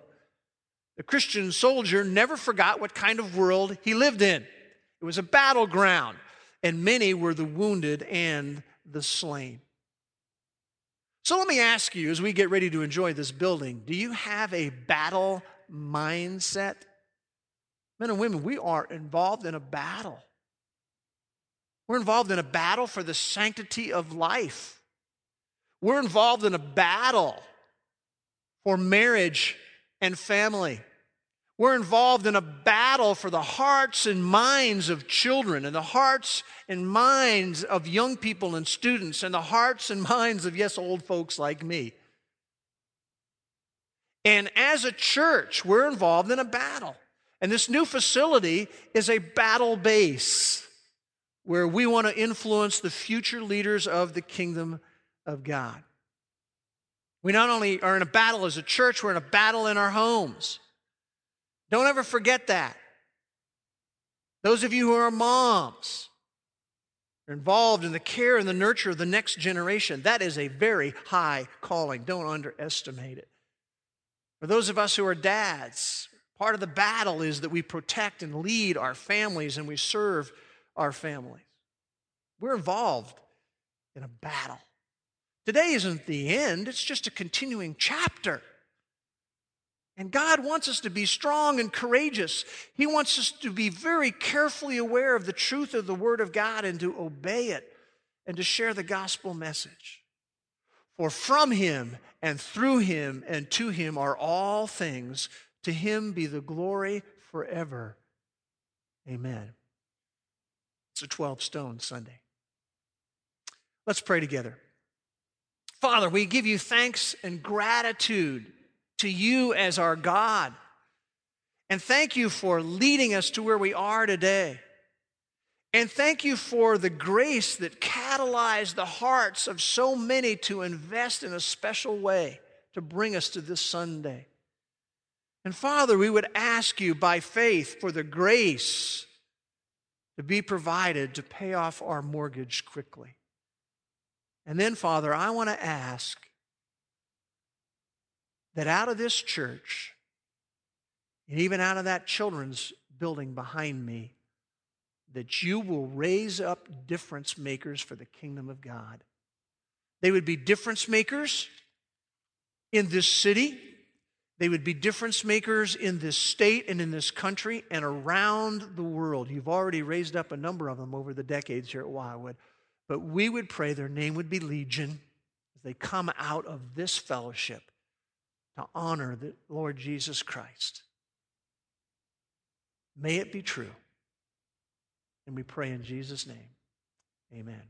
The 0.97 1.03
Christian 1.03 1.51
soldier 1.51 2.03
never 2.03 2.37
forgot 2.37 2.79
what 2.79 2.95
kind 2.95 3.19
of 3.19 3.37
world 3.37 3.77
he 3.83 3.93
lived 3.93 4.21
in. 4.21 4.43
It 4.43 5.05
was 5.05 5.17
a 5.17 5.23
battleground, 5.23 6.17
and 6.63 6.83
many 6.83 7.13
were 7.13 7.33
the 7.33 7.45
wounded 7.45 8.03
and 8.03 8.63
the 8.89 9.01
slain. 9.01 9.61
So 11.23 11.37
let 11.37 11.47
me 11.47 11.59
ask 11.59 11.95
you 11.95 12.11
as 12.11 12.21
we 12.21 12.33
get 12.33 12.51
ready 12.51 12.69
to 12.69 12.83
enjoy 12.83 13.13
this 13.13 13.31
building 13.31 13.81
do 13.85 13.95
you 13.95 14.11
have 14.11 14.53
a 14.53 14.69
battle 14.69 15.41
mindset? 15.71 16.75
Men 17.99 18.09
and 18.09 18.19
women, 18.19 18.43
we 18.43 18.57
are 18.57 18.85
involved 18.85 19.45
in 19.45 19.55
a 19.55 19.59
battle. 19.59 20.19
We're 21.87 21.97
involved 21.97 22.31
in 22.31 22.39
a 22.39 22.43
battle 22.43 22.87
for 22.87 23.03
the 23.03 23.13
sanctity 23.13 23.93
of 23.93 24.13
life. 24.13 24.81
We're 25.81 25.99
involved 25.99 26.43
in 26.43 26.53
a 26.53 26.59
battle 26.59 27.41
for 28.63 28.75
marriage 28.75 29.55
and 30.01 30.17
family. 30.17 30.81
We're 31.57 31.75
involved 31.75 32.27
in 32.27 32.35
a 32.35 32.41
battle 32.41 33.15
for 33.15 33.29
the 33.29 33.41
hearts 33.41 34.05
and 34.05 34.23
minds 34.23 34.89
of 34.89 35.07
children, 35.07 35.63
and 35.63 35.73
the 35.73 35.81
hearts 35.81 36.43
and 36.67 36.89
minds 36.89 37.63
of 37.63 37.87
young 37.87 38.17
people 38.17 38.55
and 38.55 38.67
students, 38.67 39.23
and 39.23 39.33
the 39.33 39.41
hearts 39.41 39.89
and 39.89 40.01
minds 40.01 40.45
of, 40.45 40.57
yes, 40.57 40.77
old 40.77 41.03
folks 41.03 41.39
like 41.39 41.63
me. 41.63 41.93
And 44.25 44.49
as 44.55 44.83
a 44.83 44.91
church, 44.91 45.63
we're 45.63 45.87
involved 45.87 46.29
in 46.29 46.39
a 46.39 46.45
battle. 46.45 46.95
And 47.39 47.51
this 47.51 47.69
new 47.69 47.85
facility 47.85 48.67
is 48.93 49.09
a 49.09 49.19
battle 49.19 49.77
base 49.77 50.67
where 51.43 51.67
we 51.67 51.85
want 51.85 52.07
to 52.07 52.19
influence 52.19 52.79
the 52.79 52.89
future 52.89 53.41
leaders 53.41 53.87
of 53.87 54.13
the 54.13 54.21
kingdom 54.21 54.81
of 55.25 55.43
God. 55.43 55.81
We 57.21 57.31
not 57.31 57.49
only 57.49 57.81
are 57.81 57.95
in 57.95 58.01
a 58.01 58.07
battle 58.07 58.45
as 58.45 58.57
a 58.57 58.63
church, 58.63 59.03
we're 59.03 59.11
in 59.11 59.17
a 59.17 59.21
battle 59.21 59.67
in 59.67 59.77
our 59.77 59.91
homes. 59.91 60.59
Don't 61.71 61.87
ever 61.87 62.03
forget 62.03 62.47
that. 62.47 62.77
Those 64.43 64.63
of 64.63 64.73
you 64.73 64.89
who 64.89 64.95
are 64.95 65.11
moms, 65.11 66.09
are 67.27 67.33
involved 67.33 67.83
in 67.83 67.91
the 67.91 67.99
care 67.99 68.37
and 68.37 68.47
the 68.47 68.53
nurture 68.53 68.91
of 68.91 68.97
the 68.97 69.05
next 69.05 69.39
generation. 69.39 70.03
That 70.03 70.21
is 70.21 70.37
a 70.37 70.47
very 70.47 70.93
high 71.07 71.47
calling. 71.61 72.03
Don't 72.03 72.27
underestimate 72.27 73.17
it. 73.17 73.27
For 74.39 74.47
those 74.47 74.69
of 74.69 74.77
us 74.77 74.95
who 74.95 75.05
are 75.05 75.15
dads, 75.15 76.07
part 76.37 76.53
of 76.53 76.59
the 76.59 76.67
battle 76.67 77.21
is 77.21 77.41
that 77.41 77.49
we 77.49 77.61
protect 77.61 78.21
and 78.21 78.35
lead 78.35 78.77
our 78.77 78.93
families 78.93 79.57
and 79.57 79.67
we 79.67 79.77
serve 79.77 80.31
our 80.75 80.91
families. 80.91 81.41
We're 82.39 82.55
involved 82.55 83.17
in 83.95 84.03
a 84.03 84.07
battle. 84.07 84.59
Today 85.45 85.73
isn't 85.73 86.05
the 86.05 86.35
end, 86.35 86.67
it's 86.67 86.83
just 86.83 87.07
a 87.07 87.11
continuing 87.11 87.75
chapter. 87.79 88.41
And 89.97 90.11
God 90.11 90.43
wants 90.43 90.67
us 90.67 90.81
to 90.81 90.89
be 90.89 91.05
strong 91.05 91.59
and 91.59 91.71
courageous. 91.71 92.43
He 92.73 92.85
wants 92.85 93.17
us 93.17 93.31
to 93.31 93.51
be 93.51 93.69
very 93.69 94.11
carefully 94.11 94.77
aware 94.77 95.15
of 95.15 95.25
the 95.25 95.33
truth 95.33 95.73
of 95.73 95.87
the 95.87 95.95
Word 95.95 96.19
of 96.19 96.33
God 96.33 96.65
and 96.65 96.79
to 96.81 96.99
obey 96.99 97.49
it 97.49 97.71
and 98.27 98.35
to 98.37 98.43
share 98.43 98.73
the 98.73 98.83
gospel 98.83 99.33
message. 99.33 100.03
For 100.97 101.09
from 101.09 101.51
Him 101.51 101.97
and 102.21 102.39
through 102.39 102.79
Him 102.79 103.23
and 103.27 103.49
to 103.51 103.69
Him 103.69 103.97
are 103.97 104.17
all 104.17 104.67
things. 104.67 105.29
To 105.63 105.71
Him 105.71 106.11
be 106.11 106.25
the 106.25 106.41
glory 106.41 107.01
forever. 107.31 107.97
Amen. 109.07 109.53
It's 110.93 111.03
a 111.03 111.07
12 111.07 111.41
stone 111.41 111.79
Sunday. 111.79 112.19
Let's 113.87 114.01
pray 114.01 114.19
together. 114.19 114.57
Father, 115.79 116.09
we 116.09 116.25
give 116.25 116.45
you 116.45 116.57
thanks 116.57 117.15
and 117.23 117.43
gratitude 117.43 118.45
to 119.05 119.11
you 119.11 119.53
as 119.53 119.77
our 119.77 119.95
God. 119.95 120.51
And 121.69 121.81
thank 121.81 122.15
you 122.15 122.29
for 122.29 122.61
leading 122.61 123.13
us 123.13 123.29
to 123.31 123.43
where 123.43 123.57
we 123.57 123.73
are 123.73 124.05
today. 124.05 124.59
And 125.73 125.91
thank 125.91 126.23
you 126.23 126.35
for 126.35 126.77
the 126.77 126.89
grace 126.89 127.55
that 127.57 127.81
catalyzed 127.81 128.75
the 128.75 128.85
hearts 128.85 129.47
of 129.47 129.61
so 129.61 129.95
many 129.95 130.35
to 130.37 130.63
invest 130.63 131.23
in 131.23 131.33
a 131.33 131.39
special 131.39 131.97
way 131.97 132.39
to 132.73 132.81
bring 132.81 133.15
us 133.15 133.29
to 133.29 133.41
this 133.41 133.61
Sunday. 133.61 134.25
And 135.43 135.55
Father, 135.55 135.97
we 135.97 136.09
would 136.09 136.27
ask 136.33 136.81
you 136.81 136.95
by 136.95 137.19
faith 137.19 137.79
for 137.79 137.91
the 137.91 138.03
grace 138.03 139.05
to 140.17 140.23
be 140.23 140.41
provided 140.41 141.13
to 141.15 141.23
pay 141.23 141.53
off 141.53 141.81
our 141.81 142.01
mortgage 142.01 142.65
quickly. 142.65 143.15
And 144.47 144.59
then, 144.59 144.73
Father, 144.75 145.13
I 145.13 145.29
want 145.29 145.49
to 145.49 145.63
ask 145.63 146.24
that 148.55 148.67
out 148.67 148.89
of 148.89 148.97
this 148.97 149.13
church, 149.13 149.93
and 151.29 151.39
even 151.39 151.59
out 151.59 151.77
of 151.77 151.85
that 151.85 152.07
children's 152.07 152.73
building 152.97 153.33
behind 153.33 153.85
me, 153.85 154.13
that 155.13 155.43
you 155.43 155.59
will 155.59 155.87
raise 155.87 156.41
up 156.41 156.67
difference 156.87 157.37
makers 157.37 157.81
for 157.81 157.95
the 157.95 158.05
kingdom 158.05 158.49
of 158.49 158.61
God. 158.61 159.03
They 160.01 160.11
would 160.11 160.25
be 160.25 160.35
difference 160.35 160.87
makers 160.87 161.47
in 162.71 162.89
this 162.89 163.07
city. 163.07 163.57
They 164.37 164.49
would 164.49 164.63
be 164.63 164.73
difference 164.73 165.23
makers 165.23 165.75
in 165.75 165.99
this 165.99 166.17
state 166.17 166.65
and 166.67 166.81
in 166.81 166.91
this 166.91 167.11
country 167.11 167.63
and 167.71 167.85
around 167.85 168.75
the 168.75 168.83
world. 168.83 169.29
You've 169.29 169.47
already 169.47 169.81
raised 169.81 170.15
up 170.15 170.31
a 170.31 170.37
number 170.37 170.67
of 170.67 170.77
them 170.77 170.93
over 170.93 171.13
the 171.13 171.23
decades 171.23 171.71
here 171.71 171.81
at 171.81 171.89
Wildwood. 171.89 172.35
But 172.87 172.99
we 172.99 173.29
would 173.29 173.49
pray 173.49 173.73
their 173.73 173.89
name 173.89 174.15
would 174.15 174.29
be 174.29 174.39
Legion 174.39 174.99
as 175.55 175.63
they 175.63 175.73
come 175.73 176.11
out 176.19 176.45
of 176.45 176.75
this 176.75 176.97
fellowship 176.97 177.63
to 178.57 178.65
honor 178.73 179.15
the 179.15 179.33
Lord 179.49 179.77
Jesus 179.77 180.23
Christ. 180.23 180.83
May 182.97 183.17
it 183.17 183.31
be 183.31 183.41
true. 183.41 183.71
And 185.27 185.35
we 185.35 185.43
pray 185.43 185.71
in 185.71 185.83
Jesus' 185.83 186.27
name. 186.27 186.49
Amen. 187.33 187.61